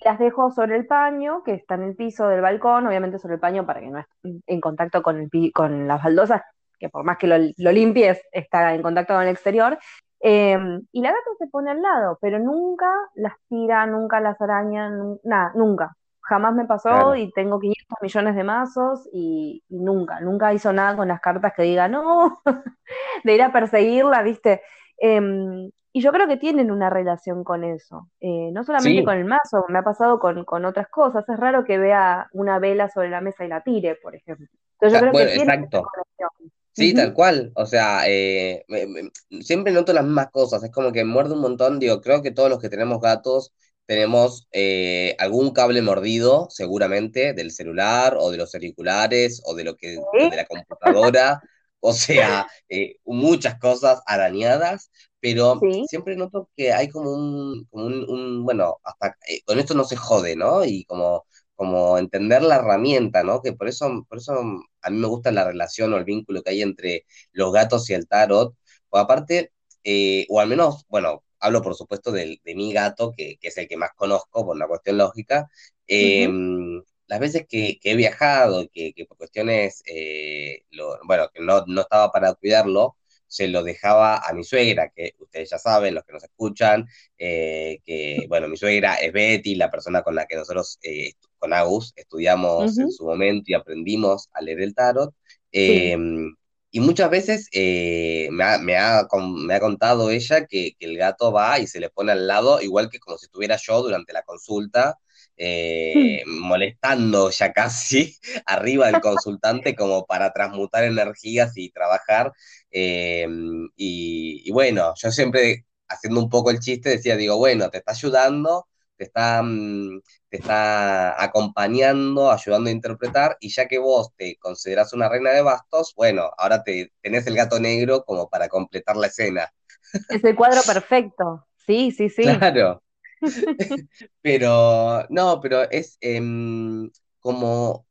las 0.04 0.20
dejo 0.20 0.52
sobre 0.52 0.76
el 0.76 0.86
paño, 0.86 1.44
que 1.44 1.54
está 1.54 1.76
en 1.76 1.84
el 1.84 1.96
piso 1.96 2.28
del 2.28 2.42
balcón, 2.42 2.86
obviamente 2.88 3.20
sobre 3.20 3.36
el 3.36 3.40
paño 3.40 3.66
para 3.66 3.80
que 3.80 3.88
no 3.88 4.00
esté 4.00 4.14
en 4.48 4.62
contacto 4.62 5.02
con, 5.02 5.18
el, 5.20 5.52
con 5.54 5.88
las 5.88 6.04
baldosas, 6.04 6.42
que 6.78 6.90
por 6.90 7.04
más 7.04 7.18
que 7.18 7.28
lo, 7.28 7.72
limpies, 7.72 8.22
está 8.32 8.74
en 8.74 8.82
contacto 8.82 9.14
con 9.14 9.24
el 9.24 9.30
exterior. 9.30 9.78
Em, 10.26 10.82
y 10.94 11.02
la 11.02 11.10
gata 11.10 11.32
se 11.38 11.48
pone 11.48 11.72
al 11.72 11.82
lado, 11.82 12.18
pero 12.22 12.40
nunca 12.40 12.90
las 13.16 13.34
tira, 13.50 13.86
nunca 13.86 14.22
las 14.22 14.40
araña, 14.40 14.90
nada, 15.24 15.52
nunca 15.54 15.98
jamás 16.24 16.56
me 16.56 16.66
pasó 16.66 17.16
y 17.16 17.32
tengo 17.32 17.60
500 17.60 17.98
millones 18.02 18.36
de 18.36 18.44
mazos 18.44 19.10
y, 19.12 19.62
nunca, 19.70 20.22
nunca 20.22 20.54
hizo 20.54 20.72
nada 20.72 20.96
con 20.96 21.08
las 21.08 21.20
cartas 21.20 21.54
que 21.56 21.64
diga 21.64 21.88
no, 21.88 22.42
de 23.24 23.36
ir 23.36 23.42
a 23.42 23.52
perseguirla, 23.52 24.24
¿viste? 24.24 24.62
Em, 24.98 25.70
y 25.92 26.02
yo 26.02 26.12
creo 26.12 26.28
que 26.28 26.38
tienen 26.38 26.72
una 26.72 26.90
relación 26.90 27.44
con 27.44 27.64
eso, 27.64 28.10
eh, 28.20 28.50
no 28.52 28.64
solamente 28.64 29.04
con 29.04 29.18
el 29.18 29.26
mazo, 29.26 29.66
me 29.68 29.80
ha 29.80 29.84
pasado 29.84 30.20
con, 30.20 30.66
otras 30.66 30.88
cosas, 30.88 31.28
es 31.28 31.38
raro 31.38 31.66
que 31.66 31.78
vea 31.78 32.30
una 32.32 32.58
vela 32.58 32.90
sobre 32.90 33.10
la 33.10 33.22
mesa 33.22 33.46
y 33.46 33.50
la 33.50 33.62
tire, 33.62 33.96
por 34.02 34.16
ejemplo. 34.16 34.48
Entonces 34.80 35.00
yo 35.00 35.12
creo 35.12 35.28
que 35.28 35.36
exacto. 35.36 35.86
Sí, 36.74 36.94
tal 36.94 37.14
cual. 37.14 37.52
O 37.56 37.66
sea, 37.66 38.04
eh, 38.08 38.66
siempre 39.42 39.72
noto 39.72 39.94
las 39.94 40.04
mismas 40.04 40.30
cosas. 40.32 40.64
Es 40.64 40.72
como 40.72 40.92
que 40.92 41.06
muerde 41.06 41.34
un 41.34 41.42
montón. 41.42 41.80
Digo, 41.80 42.02
creo 42.02 42.22
que 42.24 42.32
todos 42.32 42.50
los 42.50 42.60
que 42.60 42.70
tenemos 42.70 43.00
gatos 43.00 43.54
tenemos 43.86 44.48
eh, 44.52 45.16
algún 45.20 45.52
cable 45.52 45.82
mordido, 45.82 46.48
seguramente, 46.50 47.34
del 47.34 47.52
celular 47.52 48.16
o 48.20 48.32
de 48.32 48.38
los 48.38 48.56
auriculares 48.56 49.42
o 49.46 49.54
de 49.56 49.64
lo 49.66 49.76
que 49.76 50.04
de 50.30 50.36
la 50.36 50.46
computadora, 50.46 51.42
o 51.80 51.94
sea, 51.94 52.48
eh, 52.70 52.96
muchas 53.06 53.60
cosas 53.60 54.02
arañadas, 54.06 54.90
pero 55.20 55.68
siempre 55.82 56.16
noto 56.16 56.50
que 56.56 56.72
hay 56.74 56.88
como 56.90 57.12
un, 57.14 57.68
un, 57.72 58.44
bueno, 58.46 58.78
hasta 58.84 59.18
eh, 59.28 59.42
con 59.46 59.60
esto 59.60 59.74
no 59.74 59.84
se 59.84 59.96
jode, 59.98 60.36
¿no? 60.36 60.64
Y 60.66 60.86
como, 60.86 61.26
como 61.56 61.98
entender 61.98 62.42
la 62.44 62.56
herramienta, 62.58 63.24
¿no? 63.24 63.42
Que 63.42 63.54
por 63.54 63.68
eso, 63.68 64.06
por 64.10 64.18
eso 64.20 64.34
a 64.82 64.90
mí 64.90 64.98
me 64.98 65.08
gusta 65.08 65.32
la 65.32 65.46
relación 65.46 65.94
o 65.94 65.98
el 65.98 66.06
vínculo 66.06 66.42
que 66.44 66.52
hay 66.52 66.62
entre 66.62 67.06
los 67.32 67.54
gatos 67.54 67.90
y 67.90 67.94
el 67.94 68.08
tarot, 68.08 68.56
o 68.90 68.98
aparte, 68.98 69.52
o 70.30 70.40
al 70.40 70.48
menos, 70.48 70.86
bueno, 70.90 71.24
hablo 71.40 71.62
por 71.62 71.76
supuesto 71.76 72.12
de, 72.12 72.40
mi 72.46 72.74
gato, 72.74 73.14
que, 73.16 73.38
es 73.42 73.58
el 73.58 73.68
que 73.68 73.78
más 73.78 73.92
conozco 73.96 74.46
por 74.46 74.56
una 74.56 74.68
cuestión 74.68 74.98
lógica, 74.98 75.50
em, 75.88 76.82
las 77.08 77.20
veces 77.20 77.46
que, 77.48 77.80
he 77.84 77.96
viajado, 77.96 78.68
que, 78.74 78.94
que 78.94 79.06
por 79.06 79.18
cuestiones, 79.18 79.84
eh, 79.86 80.64
bueno, 81.06 81.30
que 81.34 81.42
no, 81.42 81.66
no, 81.68 81.82
estaba 81.82 82.12
para 82.12 82.34
cuidarlo, 82.36 82.98
se 83.34 83.48
lo 83.48 83.64
dejaba 83.64 84.18
a 84.18 84.32
mi 84.34 84.44
suegra, 84.44 84.92
que 84.96 85.16
ustedes 85.18 85.50
ya 85.50 85.58
saben, 85.58 85.96
los 85.96 86.04
que 86.04 86.14
nos 86.14 86.24
escuchan, 86.24 86.88
eh, 87.18 87.80
que, 87.84 88.26
bueno, 88.30 88.48
mi 88.48 88.58
suegra 88.58 88.96
es 88.96 89.12
Betty, 89.12 89.56
la 89.56 89.72
persona 89.72 90.04
con 90.04 90.14
la 90.14 90.28
que 90.28 90.36
nosotros, 90.36 90.78
eh, 90.84 91.14
con 91.40 91.52
Agus, 91.52 91.94
estudiamos 91.96 92.78
en 92.78 92.92
su 92.92 93.06
momento 93.06 93.46
y 93.48 93.56
aprendimos 93.56 94.30
a 94.34 94.42
leer 94.42 94.62
el 94.62 94.76
tarot. 94.76 95.16
Em, 95.52 96.36
y 96.70 96.80
muchas 96.80 97.10
veces 97.10 97.50
eh, 97.54 98.30
me, 98.32 98.44
ha, 98.44 98.58
me, 98.60 98.78
ha, 98.78 99.08
me, 99.12 99.56
ha, 99.56 99.60
contado 99.60 100.12
ella 100.12 100.46
que, 100.46 100.76
que, 100.78 100.86
el 100.86 100.98
gato 100.98 101.32
va 101.32 101.58
y 101.60 101.66
se 101.66 101.80
le 101.80 101.90
pone 101.90 102.12
al 102.12 102.28
lado, 102.28 102.62
igual 102.62 102.90
que 102.92 103.00
como 103.00 103.18
si 103.18 103.26
estuviera 103.26 103.58
yo 103.58 103.82
durante 103.82 104.14
la 104.14 104.22
consulta, 104.22 105.00
eh, 105.46 106.24
hmm. 106.26 106.40
molestando 106.40 107.30
ya 107.30 107.52
casi 107.52 108.18
arriba 108.46 108.88
del 108.88 109.02
consultante 109.02 109.76
como 109.76 110.06
para 110.06 110.32
transmutar 110.32 110.86
energías 110.86 111.52
y 111.58 111.70
trabajar. 111.70 112.32
Eh, 112.72 113.28
y, 113.76 114.42
y, 114.46 114.52
bueno, 114.52 114.94
yo 114.96 115.12
siempre 115.12 115.66
haciendo 115.90 116.22
un 116.22 116.30
poco 116.30 116.50
el 116.50 116.60
chiste 116.60 116.92
decía, 116.92 117.18
digo, 117.18 117.38
bueno, 117.38 117.70
te 117.70 117.80
está 117.80 117.92
ayudando, 117.92 118.68
te 118.96 119.04
está, 119.04 119.42
mm, 119.44 120.02
te 120.30 120.38
está 120.38 121.22
acompañando, 121.22 122.32
ayudando 122.32 122.70
a 122.70 122.74
interpretar, 122.74 123.36
y 123.42 123.50
ya 123.50 123.68
que 123.68 123.80
vos 123.80 124.12
te 124.16 124.38
considerás 124.38 124.94
una 124.94 125.10
reina 125.10 125.32
de 125.32 125.42
bastos, 125.42 125.94
bueno, 125.98 126.32
ahora 126.38 126.64
te 126.64 126.94
tenés 127.02 127.28
el 127.28 127.36
gato 127.36 127.60
negro 127.60 128.06
como 128.06 128.30
para 128.30 128.48
completar 128.48 128.96
la 128.96 129.08
escena. 129.08 129.54
Es 130.08 130.24
el 130.24 130.38
cuadro 130.38 130.62
perfecto, 130.66 131.46
sí, 131.66 131.92
sí, 131.92 132.10
sí. 132.10 132.24
Claro. 132.24 132.82
pero, 134.22 135.06
no, 135.10 135.40
pero 135.42 135.70
es 135.70 135.98
em, 136.02 136.92
como 137.20 137.86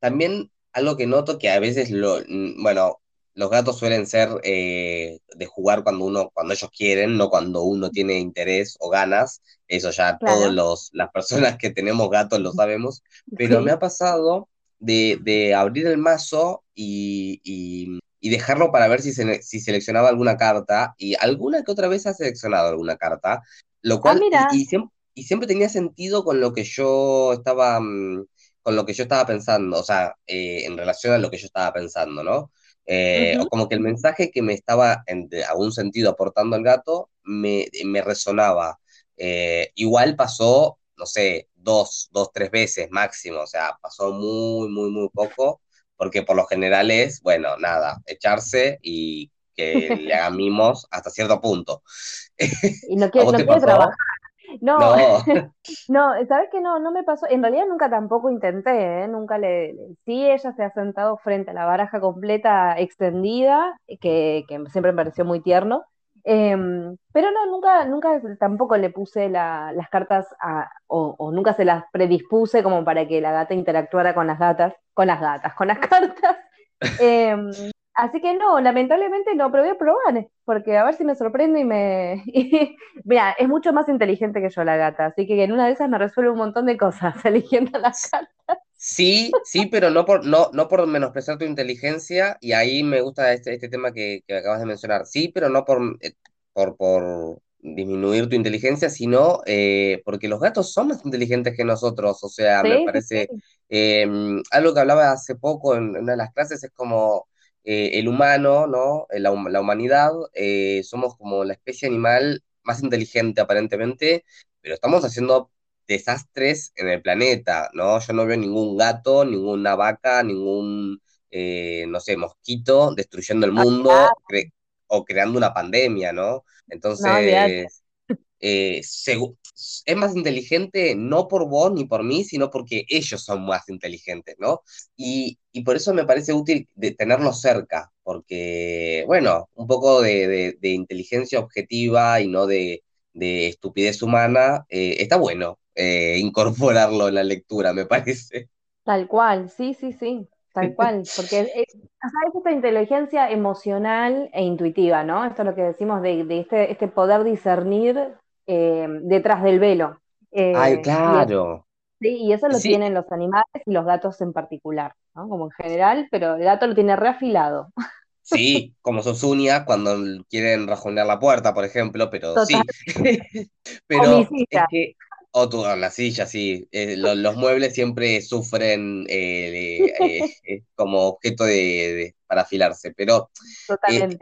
también 0.00 0.50
algo 0.72 0.96
que 0.96 1.06
noto 1.06 1.38
que 1.38 1.50
a 1.50 1.60
veces 1.60 1.90
lo, 1.90 2.18
bueno, 2.62 3.00
los 3.38 3.50
gatos 3.50 3.78
suelen 3.78 4.06
ser 4.08 4.30
eh, 4.42 5.20
de 5.36 5.46
jugar 5.46 5.84
cuando 5.84 6.04
uno, 6.04 6.30
cuando 6.34 6.54
ellos 6.54 6.70
quieren, 6.76 7.16
no 7.16 7.30
cuando 7.30 7.62
uno 7.62 7.88
tiene 7.90 8.18
interés 8.18 8.76
o 8.80 8.90
ganas. 8.90 9.42
Eso 9.68 9.90
ya 9.92 10.18
todas 10.18 10.54
todos 10.56 10.90
las 10.92 11.10
personas 11.10 11.56
que 11.56 11.70
tenemos 11.70 12.10
gatos 12.10 12.40
lo 12.40 12.52
sabemos. 12.52 13.04
Pero 13.36 13.60
me 13.60 13.70
ha 13.70 13.78
pasado 13.78 14.48
de, 14.80 15.54
abrir 15.56 15.86
el 15.86 15.98
mazo 15.98 16.64
y, 16.74 18.00
dejarlo 18.20 18.72
para 18.72 18.88
ver 18.88 19.02
si, 19.02 19.12
si 19.12 19.60
seleccionaba 19.60 20.08
alguna 20.08 20.36
carta. 20.36 20.96
Y 20.98 21.14
alguna 21.14 21.62
que 21.62 21.70
otra 21.70 21.86
vez 21.86 22.06
ha 22.06 22.14
seleccionado 22.14 22.70
alguna 22.70 22.96
carta. 22.96 23.42
Lo 23.82 23.96
ah, 23.96 24.00
cual, 24.00 24.22
y, 25.14 25.24
siempre, 25.24 25.46
tenía 25.46 25.68
sentido 25.68 26.24
con 26.24 26.40
lo 26.40 26.52
que 26.52 26.64
yo 26.64 27.32
estaba, 27.32 27.80
mm, 27.80 28.26
con 28.62 28.76
lo 28.76 28.86
que 28.86 28.92
yo 28.92 29.02
estaba 29.02 29.26
pensando, 29.26 29.78
o 29.78 29.82
sea, 29.82 30.14
eh, 30.26 30.64
en 30.64 30.76
relación 30.76 31.14
a 31.14 31.18
lo 31.18 31.30
que 31.30 31.38
yo 31.38 31.46
estaba 31.46 31.72
pensando, 31.72 32.22
¿no? 32.22 32.50
Eh, 32.86 33.36
o 33.38 33.46
como 33.48 33.68
que 33.68 33.74
el 33.74 33.82
mensaje 33.82 34.30
que 34.30 34.40
me 34.40 34.54
estaba 34.54 35.02
en 35.06 35.28
algún 35.46 35.72
sentido 35.72 36.10
aportando 36.10 36.56
el 36.56 36.62
gato 36.62 37.10
me, 37.22 37.68
me 37.84 38.00
resonaba. 38.00 38.78
Eh, 39.18 39.72
igual 39.74 40.16
pasó, 40.16 40.78
no 40.96 41.04
sé, 41.04 41.48
dos, 41.54 42.08
dos, 42.12 42.30
tres 42.32 42.50
veces 42.50 42.88
máximo, 42.90 43.40
o 43.40 43.46
sea, 43.46 43.76
pasó 43.82 44.12
muy, 44.12 44.68
muy, 44.70 44.90
muy 44.90 45.08
poco, 45.10 45.60
porque 45.96 46.22
por 46.22 46.36
lo 46.36 46.46
general 46.46 46.90
es, 46.90 47.20
bueno, 47.20 47.58
nada, 47.58 48.00
echarse 48.06 48.78
y 48.82 49.30
que 49.58 49.96
le 49.96 50.14
hagan 50.14 50.36
mimos 50.36 50.86
hasta 50.90 51.10
cierto 51.10 51.40
punto. 51.40 51.82
Y 52.88 52.96
no 52.96 53.10
quiere, 53.10 53.26
no 53.26 53.32
quiere 53.32 53.60
trabajar. 53.60 53.94
No, 54.60 54.78
no, 55.88 56.26
¿sabes 56.26 56.48
qué? 56.50 56.60
No, 56.60 56.78
no 56.78 56.90
me 56.90 57.02
pasó. 57.02 57.26
En 57.28 57.42
realidad 57.42 57.66
nunca 57.68 57.90
tampoco 57.90 58.30
intenté, 58.30 59.02
¿eh? 59.02 59.08
Nunca 59.08 59.36
le, 59.36 59.74
Sí, 60.06 60.30
ella 60.30 60.52
se 60.52 60.64
ha 60.64 60.70
sentado 60.70 61.18
frente 61.18 61.50
a 61.50 61.54
la 61.54 61.66
baraja 61.66 62.00
completa 62.00 62.78
extendida, 62.78 63.76
que, 64.00 64.44
que 64.48 64.64
siempre 64.70 64.92
me 64.92 64.96
pareció 64.96 65.24
muy 65.24 65.42
tierno. 65.42 65.84
Em, 66.24 66.96
pero 67.12 67.30
no, 67.30 67.46
nunca, 67.46 67.84
nunca 67.86 68.20
tampoco 68.38 68.76
le 68.76 68.90
puse 68.90 69.28
las 69.28 69.88
cartas 69.90 70.26
o, 70.86 71.30
nunca 71.32 71.54
se 71.54 71.64
las 71.64 71.84
predispuse 71.92 72.62
como 72.62 72.84
para 72.84 73.06
que 73.06 73.20
la 73.20 73.32
gata 73.32 73.54
interactuara 73.54 74.14
con 74.14 74.26
las 74.26 74.38
gatas, 74.38 74.74
con 74.94 75.06
las 75.06 75.20
gatas, 75.20 75.54
con 75.54 75.68
las 75.68 75.78
cartas. 75.88 76.36
Em, 77.00 77.50
así 77.98 78.20
que 78.20 78.34
no, 78.34 78.60
lamentablemente 78.60 79.34
no, 79.34 79.50
pero 79.50 79.64
voy 79.64 79.72
a 79.72 79.78
probar, 79.78 80.28
porque 80.44 80.76
a 80.76 80.84
ver 80.84 80.94
si 80.94 81.04
me 81.04 81.16
sorprende 81.16 81.60
y 81.60 81.64
me... 81.64 82.24
mira, 83.04 83.32
es 83.32 83.48
mucho 83.48 83.72
más 83.72 83.88
inteligente 83.88 84.40
que 84.40 84.50
yo 84.50 84.62
la 84.62 84.76
gata, 84.76 85.06
así 85.06 85.26
que 85.26 85.42
en 85.42 85.52
una 85.52 85.66
de 85.66 85.72
esas 85.72 85.90
me 85.90 85.98
resuelve 85.98 86.30
un 86.30 86.38
montón 86.38 86.66
de 86.66 86.76
cosas 86.76 87.14
eligiendo 87.24 87.78
las 87.78 88.08
cartas. 88.08 88.58
Sí, 88.76 89.32
sí, 89.44 89.66
pero 89.66 89.90
no 89.90 90.04
por, 90.04 90.24
no, 90.24 90.50
no 90.52 90.68
por 90.68 90.86
menospreciar 90.86 91.38
tu 91.38 91.44
inteligencia, 91.44 92.38
y 92.40 92.52
ahí 92.52 92.84
me 92.84 93.00
gusta 93.00 93.32
este, 93.32 93.54
este 93.54 93.68
tema 93.68 93.92
que, 93.92 94.22
acabas 94.30 94.60
de 94.60 94.66
mencionar. 94.66 95.04
Sí, 95.04 95.32
pero 95.34 95.48
no 95.48 95.64
por, 95.64 95.98
eh, 96.00 96.12
por, 96.52 96.76
por 96.76 97.42
disminuir 97.58 98.28
tu 98.28 98.36
inteligencia, 98.36 98.88
sino 98.90 99.40
eh, 99.44 100.02
porque 100.04 100.28
los 100.28 100.38
gatos 100.38 100.72
son 100.72 100.88
más 100.88 101.04
inteligentes 101.04 101.56
que 101.56 101.64
nosotros. 101.64 102.22
O 102.22 102.28
sea, 102.28 102.62
me 102.62 102.84
parece 102.84 103.28
em, 103.68 104.40
algo 104.52 104.72
que 104.72 104.80
hablaba 104.80 105.10
hace 105.10 105.34
poco 105.34 105.74
en, 105.74 105.96
una 105.96 106.12
de 106.12 106.18
las 106.18 106.32
clases, 106.32 106.62
es 106.62 106.70
como 106.70 107.26
eh, 107.64 107.90
el 107.98 108.08
humano, 108.08 108.66
¿no? 108.66 109.06
La, 109.10 109.30
la 109.32 109.60
humanidad, 109.60 110.10
somos 110.82 111.16
como 111.16 111.44
la 111.44 111.54
especie 111.54 111.88
animal 111.88 112.42
más 112.62 112.82
inteligente 112.82 113.40
aparentemente, 113.40 114.24
pero 114.60 114.74
estamos 114.74 115.04
haciendo 115.04 115.50
desastres 115.88 116.72
en 116.76 116.88
el 116.88 117.02
planeta, 117.02 117.70
¿no? 117.72 117.98
Yo 117.98 118.12
no 118.12 118.26
veo 118.26 118.36
ningún 118.36 118.76
gato, 118.76 119.24
ninguna 119.24 119.74
vaca, 119.74 120.22
ningún, 120.22 121.00
eh, 121.30 121.86
no 121.88 121.98
sé, 122.00 122.16
mosquito 122.16 122.94
destruyendo 122.94 123.46
el 123.46 123.52
mundo 123.52 123.90
o 124.86 125.04
creando 125.04 125.38
una 125.38 125.52
pandemia, 125.54 126.12
¿no? 126.12 126.44
Entonces, 126.68 127.82
eh, 128.40 128.80
es 128.80 129.96
más 129.96 130.14
inteligente 130.14 130.94
no 130.94 131.26
por 131.28 131.48
vos 131.48 131.72
ni 131.72 131.84
por 131.84 132.04
mí, 132.04 132.24
sino 132.24 132.50
porque 132.50 132.84
ellos 132.88 133.24
son 133.24 133.44
más 133.44 133.68
inteligentes, 133.68 134.36
¿no? 134.38 134.62
Y, 134.96 135.38
por 135.64 135.74
eso 135.74 135.92
me 135.92 136.04
parece 136.04 136.32
útil 136.32 136.68
de 136.76 136.92
tenerlos 136.92 137.40
cerca, 137.40 137.90
porque, 138.04 139.02
bueno, 139.08 139.48
un 139.54 139.66
poco 139.66 140.00
de, 140.00 140.56
inteligencia 140.62 141.40
objetiva 141.40 142.20
y 142.20 142.28
no 142.28 142.46
de, 142.46 142.82
estupidez 143.12 144.00
humana 144.02 144.64
eh, 144.68 144.96
está 145.00 145.16
bueno, 145.16 145.58
eh, 145.74 146.18
incorporarlo 146.20 147.08
en 147.08 147.14
la 147.16 147.24
lectura, 147.24 147.72
me 147.72 147.86
parece. 147.86 148.48
Tal 148.84 149.08
cual, 149.08 149.50
sí, 149.50 149.74
sí, 149.74 149.92
sí, 149.92 150.28
tal 150.60 150.74
cual, 150.74 151.02
porque 151.16 151.40
es, 151.40 151.76
esta 152.34 152.50
inteligencia 152.50 153.30
emocional 153.30 154.30
e 154.32 154.42
intuitiva, 154.42 155.04
¿no? 155.04 155.24
Esto 155.24 155.42
es 155.42 155.48
lo 155.48 155.54
que 155.54 155.62
decimos 155.62 156.02
de, 156.02 156.26
este, 156.40 156.72
este, 156.72 156.88
poder 156.88 157.24
discernir 157.24 158.14
eh, 158.46 158.86
detrás 159.02 159.42
del 159.42 159.58
velo. 159.58 160.00
Eh, 160.30 160.52
Ay, 160.56 160.82
claro. 160.82 161.66
sí, 162.00 162.16
y 162.24 162.32
eso 162.32 162.48
lo 162.48 162.58
tienen 162.58 162.94
los 162.94 163.10
animales 163.12 163.46
y 163.64 163.72
los 163.72 163.84
gatos 163.84 164.20
en 164.20 164.32
particular, 164.32 164.94
¿no? 165.14 165.28
Como 165.28 165.46
en 165.46 165.50
general, 165.52 166.08
pero 166.10 166.36
el 166.36 166.44
gato 166.44 166.66
lo 166.66 166.74
tiene 166.74 166.96
reafilado. 166.96 167.72
Sí, 168.22 168.74
como 168.82 169.02
Sosunia 169.02 169.64
cuando 169.64 169.96
quieren 170.28 170.66
rajonear 170.66 171.06
la 171.06 171.18
puerta, 171.18 171.54
por 171.54 171.64
ejemplo, 171.64 172.10
pero 172.10 172.34
sí. 172.44 172.60
pero 173.86 174.18
es 174.18 174.28
que 174.70 174.96
o 175.38 175.48
tu, 175.48 175.62
la 175.62 175.90
silla, 175.90 176.26
sí. 176.26 176.68
Eh, 176.72 176.96
los 176.96 177.36
muebles 177.36 177.74
siempre 177.74 178.20
sufren 178.22 179.06
eh, 179.08 179.94
eh, 180.44 180.62
como 180.74 181.02
objeto 181.08 181.44
de, 181.44 182.14
para 182.26 182.42
afilarse. 182.42 182.92
Pero 182.96 183.30
hace, 183.82 184.18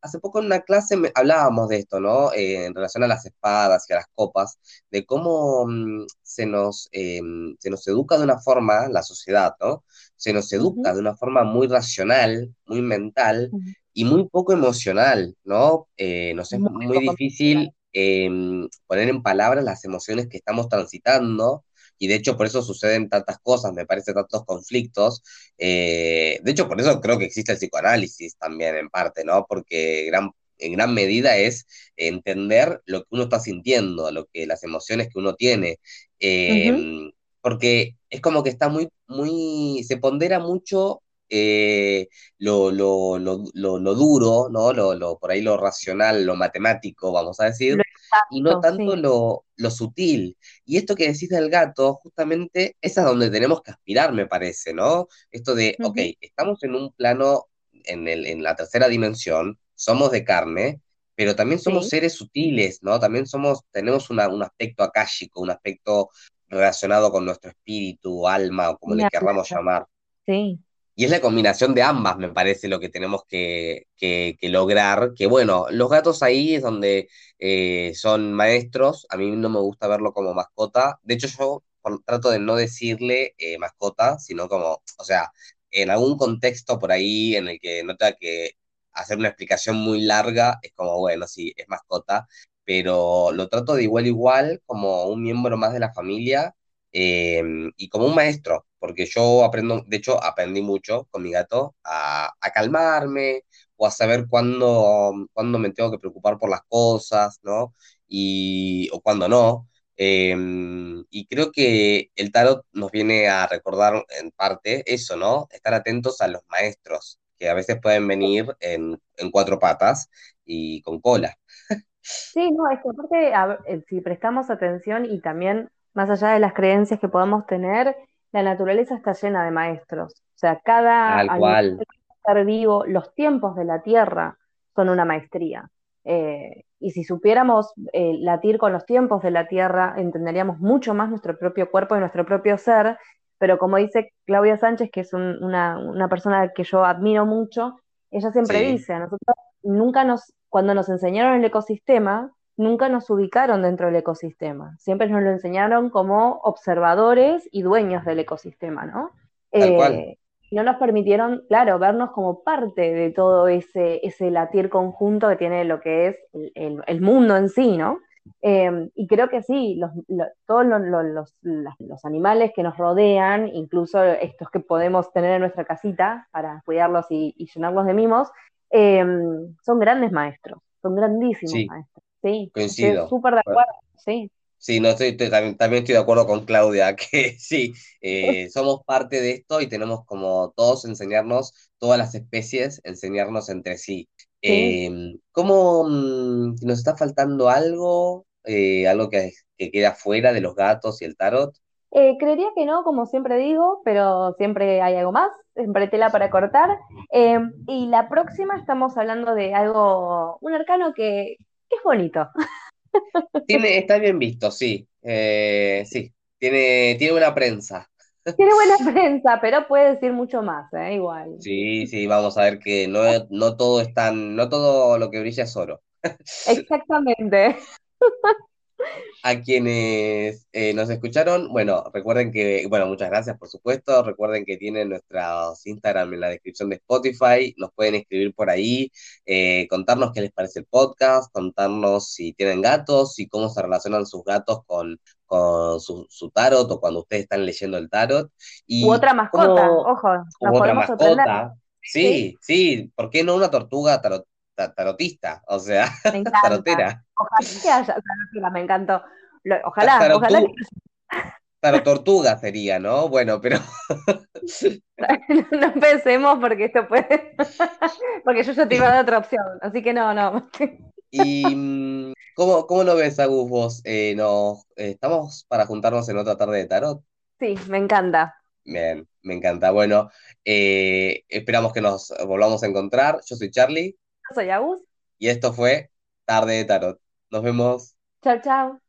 hace, 0.00 0.18
poco 0.18 0.40
en 0.40 0.46
una 0.46 0.60
clase 0.60 0.96
hablábamos 1.14 1.68
de 1.68 1.78
esto, 1.78 2.00
¿no? 2.00 2.32
en 2.34 2.74
relación 2.74 3.04
a 3.04 3.08
las 3.08 3.24
espadas 3.26 3.86
y 3.88 3.92
a 3.92 3.96
las 3.96 4.06
copas, 4.14 4.58
de 4.90 5.04
cómo 5.06 5.66
mm, 5.66 6.06
se, 6.22 6.46
nos, 6.46 6.88
em, 6.92 7.56
se 7.58 7.70
nos 7.70 7.86
educa 7.86 8.18
de 8.18 8.24
una 8.24 8.38
forma, 8.38 8.88
la 8.88 9.02
sociedad, 9.02 9.54
¿no? 9.60 9.84
Se 10.16 10.32
nos 10.32 10.52
educa 10.52 10.92
de 10.92 11.00
una 11.00 11.16
forma 11.16 11.44
muy 11.44 11.66
racional, 11.66 12.54
muy 12.66 12.82
mental 12.82 13.50
y 13.94 14.04
muy 14.04 14.28
poco 14.28 14.52
emocional, 14.52 15.34
¿no? 15.44 15.88
nos 16.34 16.52
es 16.52 16.60
muy 16.60 16.98
difícil 16.98 17.72
Em, 17.92 18.68
poner 18.86 19.08
en 19.08 19.22
palabras 19.22 19.64
las 19.64 19.84
emociones 19.84 20.28
que 20.28 20.36
estamos 20.36 20.68
transitando, 20.68 21.64
y 21.98 22.06
de 22.08 22.14
hecho 22.14 22.36
por 22.36 22.46
eso 22.46 22.62
suceden 22.62 23.08
tantas 23.08 23.38
cosas, 23.40 23.72
me 23.72 23.86
parece, 23.86 24.14
tantos 24.14 24.44
conflictos. 24.44 25.22
Eh, 25.58 26.40
de 26.42 26.50
hecho, 26.50 26.66
por 26.68 26.80
eso 26.80 27.00
creo 27.00 27.18
que 27.18 27.26
existe 27.26 27.52
el 27.52 27.58
psicoanálisis 27.58 28.36
también 28.36 28.76
en 28.76 28.88
parte, 28.88 29.24
¿no? 29.24 29.46
Porque 29.46 30.06
gran, 30.06 30.30
en 30.58 30.72
gran 30.72 30.94
medida 30.94 31.36
es 31.36 31.66
entender 31.96 32.80
lo 32.86 33.02
que 33.02 33.08
uno 33.10 33.24
está 33.24 33.40
sintiendo, 33.40 34.10
lo 34.10 34.26
que, 34.32 34.46
las 34.46 34.64
emociones 34.64 35.08
que 35.08 35.18
uno 35.18 35.34
tiene. 35.34 35.78
Em, 36.18 37.12
porque 37.42 37.96
es 38.10 38.20
como 38.20 38.42
que 38.42 38.50
está 38.50 38.68
muy, 38.68 38.88
muy, 39.06 39.84
se 39.84 39.98
pondera 39.98 40.38
mucho 40.38 41.02
eh, 41.30 42.08
lo, 42.38 42.72
lo, 42.72 43.18
lo, 43.18 43.94
duro, 43.94 44.48
¿no? 44.50 44.72
Lo, 44.72 45.18
por 45.18 45.30
ahí 45.30 45.40
lo 45.42 45.56
racional, 45.56 46.24
lo 46.24 46.34
matemático, 46.34 47.12
vamos 47.12 47.38
a 47.40 47.46
decir, 47.46 47.80
y 48.30 48.42
no 48.42 48.60
tanto 48.60 48.96
lo, 48.96 49.70
sutil. 49.70 50.36
Y 50.64 50.76
esto 50.76 50.96
que 50.96 51.12
decís 51.12 51.28
del 51.28 51.48
gato, 51.48 51.94
justamente, 51.94 52.76
es 52.80 52.98
a 52.98 53.04
donde 53.04 53.30
tenemos 53.30 53.62
que 53.62 53.70
aspirar, 53.70 54.12
me 54.12 54.26
parece, 54.26 54.74
¿no? 54.74 55.06
Esto 55.30 55.54
de, 55.54 55.76
ok, 55.82 55.98
estamos 56.20 56.62
en 56.64 56.74
un 56.74 56.92
plano, 56.92 57.46
en, 57.84 58.08
el, 58.08 58.26
en 58.26 58.42
la 58.42 58.56
tercera 58.56 58.88
dimensión, 58.88 59.58
somos 59.74 60.10
de 60.10 60.24
carne, 60.24 60.80
pero 61.14 61.36
también 61.36 61.60
somos 61.60 61.88
seres 61.88 62.14
sutiles, 62.14 62.82
¿no? 62.82 62.98
También 62.98 63.26
somos, 63.26 63.60
tenemos 63.70 64.10
un 64.10 64.42
aspecto 64.42 64.82
akáshico, 64.82 65.40
un 65.40 65.50
aspecto 65.50 66.10
relacionado 66.48 67.12
con 67.12 67.24
nuestro 67.24 67.50
espíritu, 67.50 68.26
alma, 68.26 68.70
o 68.70 68.78
como 68.78 68.96
le 68.96 69.08
querramos 69.08 69.48
llamar. 69.48 69.86
Sí. 70.26 70.58
Y 71.00 71.04
es 71.06 71.10
la 71.10 71.22
combinación 71.22 71.74
de 71.74 71.82
ambas, 71.82 72.18
me 72.18 72.28
parece, 72.28 72.68
lo 72.68 72.78
que 72.78 72.90
tenemos 72.90 73.22
que, 73.26 73.86
lograr. 74.42 75.14
Que 75.16 75.26
bueno, 75.26 75.64
los 75.70 75.88
gatos 75.88 76.22
ahí 76.22 76.54
es 76.56 76.62
donde 76.62 77.08
eh, 77.38 77.92
son 77.94 78.34
maestros. 78.34 79.06
A 79.08 79.16
mí 79.16 79.30
no 79.30 79.48
me 79.48 79.60
gusta 79.60 79.88
verlo 79.88 80.12
como 80.12 80.34
mascota. 80.34 81.00
De 81.02 81.14
hecho, 81.14 81.28
yo 81.28 81.64
trato 82.04 82.30
de 82.30 82.38
no 82.38 82.54
decirle 82.54 83.34
eh, 83.38 83.56
mascota, 83.58 84.18
sino 84.18 84.46
como, 84.46 84.82
o 84.98 85.04
sea, 85.04 85.32
en 85.70 85.88
algún 85.88 86.18
contexto 86.18 86.78
por 86.78 86.92
ahí 86.92 87.34
en 87.34 87.48
el 87.48 87.60
que 87.60 87.82
no 87.82 87.96
tenga 87.96 88.16
que 88.20 88.50
hacer 88.92 89.16
una 89.18 89.28
explicación 89.28 89.76
muy 89.76 90.02
larga, 90.02 90.58
es 90.62 90.72
como, 90.74 90.98
bueno, 90.98 91.26
sí, 91.26 91.54
es 91.56 91.66
mascota, 91.68 92.28
pero 92.64 93.32
lo 93.32 93.48
trato 93.48 93.74
de 93.74 93.84
igual 93.84 94.06
igual 94.06 94.60
como 94.66 95.06
un 95.06 95.22
miembro 95.22 95.56
más 95.56 95.72
de 95.72 95.80
la 95.80 95.94
familia 95.94 96.54
eh, 96.92 97.42
y 97.76 97.88
como 97.88 98.04
un 98.06 98.14
maestro 98.14 98.66
porque 98.80 99.06
yo 99.06 99.44
aprendo, 99.44 99.82
de 99.86 99.96
hecho, 99.96 100.22
aprendí 100.22 100.62
mucho 100.62 101.06
con 101.10 101.22
mi 101.22 101.30
gato 101.32 101.76
a, 101.84 102.32
calmarme 102.54 103.44
o 103.76 103.86
a 103.86 103.90
saber 103.90 104.26
cuándo, 104.28 105.28
cuándo, 105.32 105.58
me 105.58 105.70
tengo 105.72 105.90
que 105.90 105.98
preocupar 105.98 106.38
por 106.38 106.50
las 106.50 106.62
cosas, 106.68 107.38
¿no? 107.42 107.74
Y, 108.08 108.88
o 108.92 109.00
cuándo 109.00 109.28
no. 109.28 109.68
Em, 109.96 111.04
y 111.10 111.26
creo 111.26 111.52
que 111.52 112.10
el 112.16 112.32
tarot 112.32 112.64
nos 112.72 112.90
viene 112.90 113.28
a 113.28 113.46
recordar 113.46 114.04
en 114.20 114.30
parte 114.32 114.82
eso, 114.92 115.16
¿no? 115.16 115.46
Estar 115.52 115.74
atentos 115.74 116.20
a 116.22 116.28
los 116.28 116.42
maestros, 116.48 117.20
que 117.38 117.48
a 117.50 117.54
veces 117.54 117.78
pueden 117.82 118.08
venir 118.08 118.46
en, 118.60 119.00
en 119.18 119.30
cuatro 119.30 119.58
patas 119.58 120.08
y 120.44 120.82
con 120.82 121.00
cola. 121.00 121.36
Sí, 122.32 122.50
no, 122.52 122.70
es 122.70 122.80
que 122.82 122.88
aparte, 122.90 123.72
eh, 123.72 123.84
si 123.88 124.00
prestamos 124.00 124.50
atención 124.50 125.04
y 125.04 125.20
también, 125.20 125.70
más 125.94 126.10
allá 126.10 126.30
de 126.30 126.40
las 126.40 126.54
creencias 126.54 127.00
que 127.00 127.08
podamos 127.08 127.46
tener, 127.46 127.96
la 128.32 128.42
naturaleza 128.42 128.94
está 128.94 129.12
llena 129.12 129.44
de 129.44 129.50
maestros. 129.50 130.14
O 130.14 130.38
sea, 130.38 130.60
cada 130.64 131.24
ser 132.24 132.44
vivo, 132.44 132.84
los 132.86 133.14
tiempos 133.14 133.56
de 133.56 133.64
la 133.64 133.82
tierra 133.82 134.38
son 134.74 134.88
una 134.88 135.04
maestría. 135.04 135.70
Eh, 136.04 136.64
y 136.78 136.90
si 136.92 137.04
supiéramos 137.04 137.72
eh, 137.92 138.14
latir 138.20 138.58
con 138.58 138.72
los 138.72 138.86
tiempos 138.86 139.22
de 139.22 139.30
la 139.30 139.46
tierra, 139.46 139.94
entenderíamos 139.96 140.58
mucho 140.58 140.94
más 140.94 141.10
nuestro 141.10 141.36
propio 141.38 141.70
cuerpo 141.70 141.96
y 141.96 142.00
nuestro 142.00 142.24
propio 142.24 142.56
ser. 142.56 142.98
Pero 143.38 143.58
como 143.58 143.76
dice 143.76 144.12
Claudia 144.26 144.56
Sánchez, 144.56 144.90
que 144.90 145.00
es 145.00 145.12
una, 145.12 145.78
una, 145.78 146.08
persona 146.08 146.50
que 146.54 146.64
yo 146.64 146.84
admiro 146.84 147.26
mucho, 147.26 147.76
ella 148.10 148.30
siempre 148.32 148.60
dice, 148.62 148.98
nosotros 148.98 149.36
nunca 149.62 150.04
nos, 150.04 150.32
cuando 150.48 150.74
nos 150.74 150.88
enseñaron 150.88 151.34
el 151.34 151.44
ecosistema, 151.44 152.32
nunca 152.60 152.88
nos 152.88 153.08
ubicaron 153.10 153.62
dentro 153.62 153.86
del 153.86 153.96
ecosistema, 153.96 154.76
siempre 154.78 155.08
nos 155.08 155.22
lo 155.22 155.30
enseñaron 155.30 155.90
como 155.90 156.40
observadores 156.42 157.48
y 157.50 157.62
dueños 157.62 158.04
del 158.04 158.20
ecosistema, 158.20 158.84
¿no? 158.84 159.10
Eh, 159.50 160.18
no 160.52 160.62
nos 160.62 160.76
permitieron, 160.76 161.42
claro, 161.48 161.78
vernos 161.78 162.10
como 162.10 162.42
parte 162.42 162.92
de 162.92 163.10
todo 163.10 163.48
ese, 163.48 164.00
ese 164.06 164.30
latir 164.30 164.68
conjunto 164.68 165.28
que 165.28 165.36
tiene 165.36 165.64
lo 165.64 165.80
que 165.80 166.08
es 166.08 166.16
el, 166.54 167.00
mundo 167.00 167.36
en 167.36 167.48
sí, 167.48 167.76
¿no? 167.76 168.00
Em, 168.42 168.90
y 168.94 169.06
creo 169.06 169.28
que 169.28 169.42
sí, 169.42 169.76
los, 169.76 169.90
todos 170.46 170.66
los, 170.66 171.34
los, 171.40 172.04
animales 172.04 172.52
que 172.54 172.62
nos 172.62 172.76
rodean, 172.76 173.48
incluso 173.48 174.02
estos 174.04 174.50
que 174.50 174.60
podemos 174.60 175.12
tener 175.12 175.32
en 175.32 175.40
nuestra 175.40 175.64
casita 175.64 176.28
para 176.30 176.62
cuidarlos 176.66 177.06
y, 177.10 177.34
llenarlos 177.54 177.86
de 177.86 177.94
mimos, 177.94 178.28
em, 178.70 179.54
son 179.62 179.78
grandes 179.78 180.12
maestros, 180.12 180.60
son 180.82 180.94
grandísimos 180.94 181.66
maestros. 181.66 182.09
Sí, 182.22 182.50
coincido. 182.54 183.08
Súper 183.08 183.34
de 183.34 183.40
acuerdo, 183.40 183.72
sí. 183.96 184.30
Sí, 184.58 184.78
no 184.78 184.88
estoy, 184.90 185.16
también, 185.16 185.56
estoy 185.58 185.94
de 185.94 185.98
acuerdo 186.00 186.26
con 186.26 186.44
Claudia, 186.44 186.94
que 186.96 187.36
sí, 187.38 187.72
eh, 188.02 188.48
somos 188.50 188.82
parte 188.84 189.20
de 189.20 189.30
esto 189.32 189.60
y 189.60 189.68
tenemos 189.68 190.04
como 190.04 190.52
todos 190.54 190.84
enseñarnos, 190.84 191.54
todas 191.78 191.98
las 191.98 192.14
especies, 192.14 192.80
enseñarnos 192.84 193.48
entre 193.48 193.78
sí. 193.78 194.08
Em, 194.42 195.18
¿Cómo 195.32 195.84
mm, 195.84 196.56
nos 196.62 196.78
está 196.78 196.96
faltando 196.96 197.48
algo? 197.48 198.26
Eh, 198.44 198.86
¿Algo 198.88 199.08
que, 199.08 199.32
que 199.56 199.70
queda 199.70 199.94
fuera 199.94 200.32
de 200.32 200.40
los 200.42 200.54
gatos 200.54 201.00
y 201.00 201.06
el 201.06 201.16
tarot? 201.16 201.54
Eh, 201.92 202.16
creería 202.18 202.48
que 202.54 202.66
no, 202.66 202.84
como 202.84 203.06
siempre 203.06 203.36
digo, 203.36 203.80
pero 203.84 204.32
siempre 204.38 204.80
hay 204.80 204.94
algo 204.96 205.10
más, 205.12 205.30
siempre 205.54 205.88
tela 205.88 206.10
para 206.10 206.30
cortar. 206.30 206.78
Em, 207.10 207.52
y 207.66 207.88
la 207.88 208.08
próxima 208.08 208.56
estamos 208.56 208.96
hablando 208.96 209.34
de 209.34 209.54
algo, 209.54 210.38
un 210.40 210.54
arcano 210.54 210.92
que, 210.94 211.36
que 211.70 211.76
es 211.76 211.82
bonito. 211.82 212.28
Tiene, 213.46 213.78
está 213.78 213.98
bien 213.98 214.18
visto, 214.18 214.50
sí. 214.50 214.86
Eh, 215.02 215.84
sí, 215.86 216.12
tiene, 216.38 216.96
tiene 216.98 217.12
buena 217.12 217.34
prensa. 217.34 217.88
Tiene 218.36 218.52
buena 218.52 218.92
prensa, 218.92 219.38
pero 219.40 219.66
puede 219.66 219.94
decir 219.94 220.12
mucho 220.12 220.42
más, 220.42 220.70
¿eh? 220.74 220.94
Igual. 220.94 221.36
Sí, 221.40 221.86
sí, 221.86 222.06
vamos 222.06 222.36
a 222.36 222.42
ver 222.42 222.58
que 222.58 222.86
no, 222.86 223.00
no 223.30 223.56
todo 223.56 223.80
es 223.80 223.94
tan, 223.94 224.36
no 224.36 224.48
todo 224.48 224.98
lo 224.98 225.10
que 225.10 225.20
brilla 225.20 225.44
es 225.44 225.56
oro. 225.56 225.80
Exactamente. 226.46 227.56
A 229.22 229.40
quienes 229.40 230.46
eh, 230.52 230.72
nos 230.72 230.88
escucharon, 230.88 231.52
bueno, 231.52 231.84
recuerden 231.92 232.32
que, 232.32 232.66
bueno, 232.68 232.86
muchas 232.86 233.10
gracias 233.10 233.36
por 233.38 233.48
supuesto, 233.48 234.02
recuerden 234.02 234.44
que 234.44 234.56
tienen 234.56 234.88
nuestros 234.88 235.66
Instagram 235.66 236.14
en 236.14 236.20
la 236.20 236.28
descripción 236.28 236.70
de 236.70 236.76
Spotify, 236.76 237.54
nos 237.58 237.70
pueden 237.72 237.96
escribir 237.96 238.34
por 238.34 238.48
ahí, 238.48 238.90
eh, 239.26 239.66
contarnos 239.68 240.12
qué 240.12 240.22
les 240.22 240.32
parece 240.32 240.60
el 240.60 240.66
podcast, 240.66 241.30
contarnos 241.32 242.12
si 242.12 242.32
tienen 242.32 242.62
gatos 242.62 243.18
y 243.18 243.28
cómo 243.28 243.50
se 243.50 243.60
relacionan 243.60 244.06
sus 244.06 244.24
gatos 244.24 244.64
con, 244.64 244.98
con 245.26 245.80
su, 245.80 246.30
tarot 246.32 246.70
o 246.70 246.80
cuando 246.80 247.00
ustedes 247.00 247.24
están 247.24 247.44
leyendo 247.44 247.78
el 247.78 247.90
tarot. 247.90 248.30
Y 248.66 248.84
u 248.84 248.92
otra 248.92 249.12
mascota, 249.14 249.70
ojo, 249.70 250.08
u 250.40 250.56
otra 250.56 250.74
mascota. 250.74 251.54
Sí, 251.82 252.36
sí, 252.40 252.92
¿por 252.94 253.10
qué 253.10 253.24
no 253.24 253.34
una 253.34 253.50
tortuga 253.50 254.00
tarot, 254.00 254.26
tarotista? 254.54 255.42
O 255.46 255.58
sea, 255.58 255.90
tarotera. 256.42 257.04
Ojalá 257.14 257.48
que 257.62 257.70
haya 257.70 257.96
me 258.50 258.60
encantó. 258.60 259.02
ojalá, 259.64 260.16
ojalá 260.16 260.42
que... 261.60 261.80
tortuga 261.80 262.38
sería, 262.38 262.78
¿no? 262.78 263.08
Bueno, 263.08 263.40
pero. 263.40 263.58
no 265.50 265.66
empecemos 265.66 266.38
porque 266.40 266.66
esto 266.66 266.86
puede. 266.88 267.36
porque 268.24 268.42
yo 268.42 268.52
ya 268.52 268.68
te 268.68 268.76
iba 268.76 268.86
a 268.86 268.90
dar 268.90 269.02
otra 269.02 269.18
opción, 269.18 269.44
así 269.60 269.82
que 269.82 269.92
no, 269.92 270.14
no. 270.14 270.50
¿Y 271.10 271.44
mm, 271.44 272.12
cómo, 272.36 272.66
cómo 272.66 272.84
lo 272.84 272.94
ves, 272.96 273.18
Agus, 273.18 273.48
vos? 273.48 273.82
Eh, 273.84 274.16
¿Estamos 274.76 275.44
para 275.48 275.66
juntarnos 275.66 276.08
en 276.08 276.18
otra 276.18 276.36
tarde 276.36 276.58
de 276.58 276.66
tarot? 276.66 277.02
Sí, 277.38 277.56
me 277.68 277.78
encanta. 277.78 278.36
Bien, 278.64 279.08
me 279.22 279.34
encanta. 279.34 279.70
Bueno, 279.70 280.10
eh, 280.44 281.24
esperamos 281.28 281.72
que 281.72 281.80
nos 281.80 282.12
volvamos 282.26 282.62
a 282.62 282.66
encontrar. 282.66 283.20
Yo 283.26 283.36
soy 283.36 283.50
Charlie. 283.50 283.96
Soy 284.34 284.50
Agus. 284.50 284.80
Y 285.18 285.28
esto 285.28 285.52
fue 285.52 285.90
Tarde 286.24 286.54
de 286.54 286.64
Tarot. 286.64 287.00
Nos 287.30 287.42
vemos. 287.44 287.94
Chao, 288.22 288.40
chao. 288.44 288.79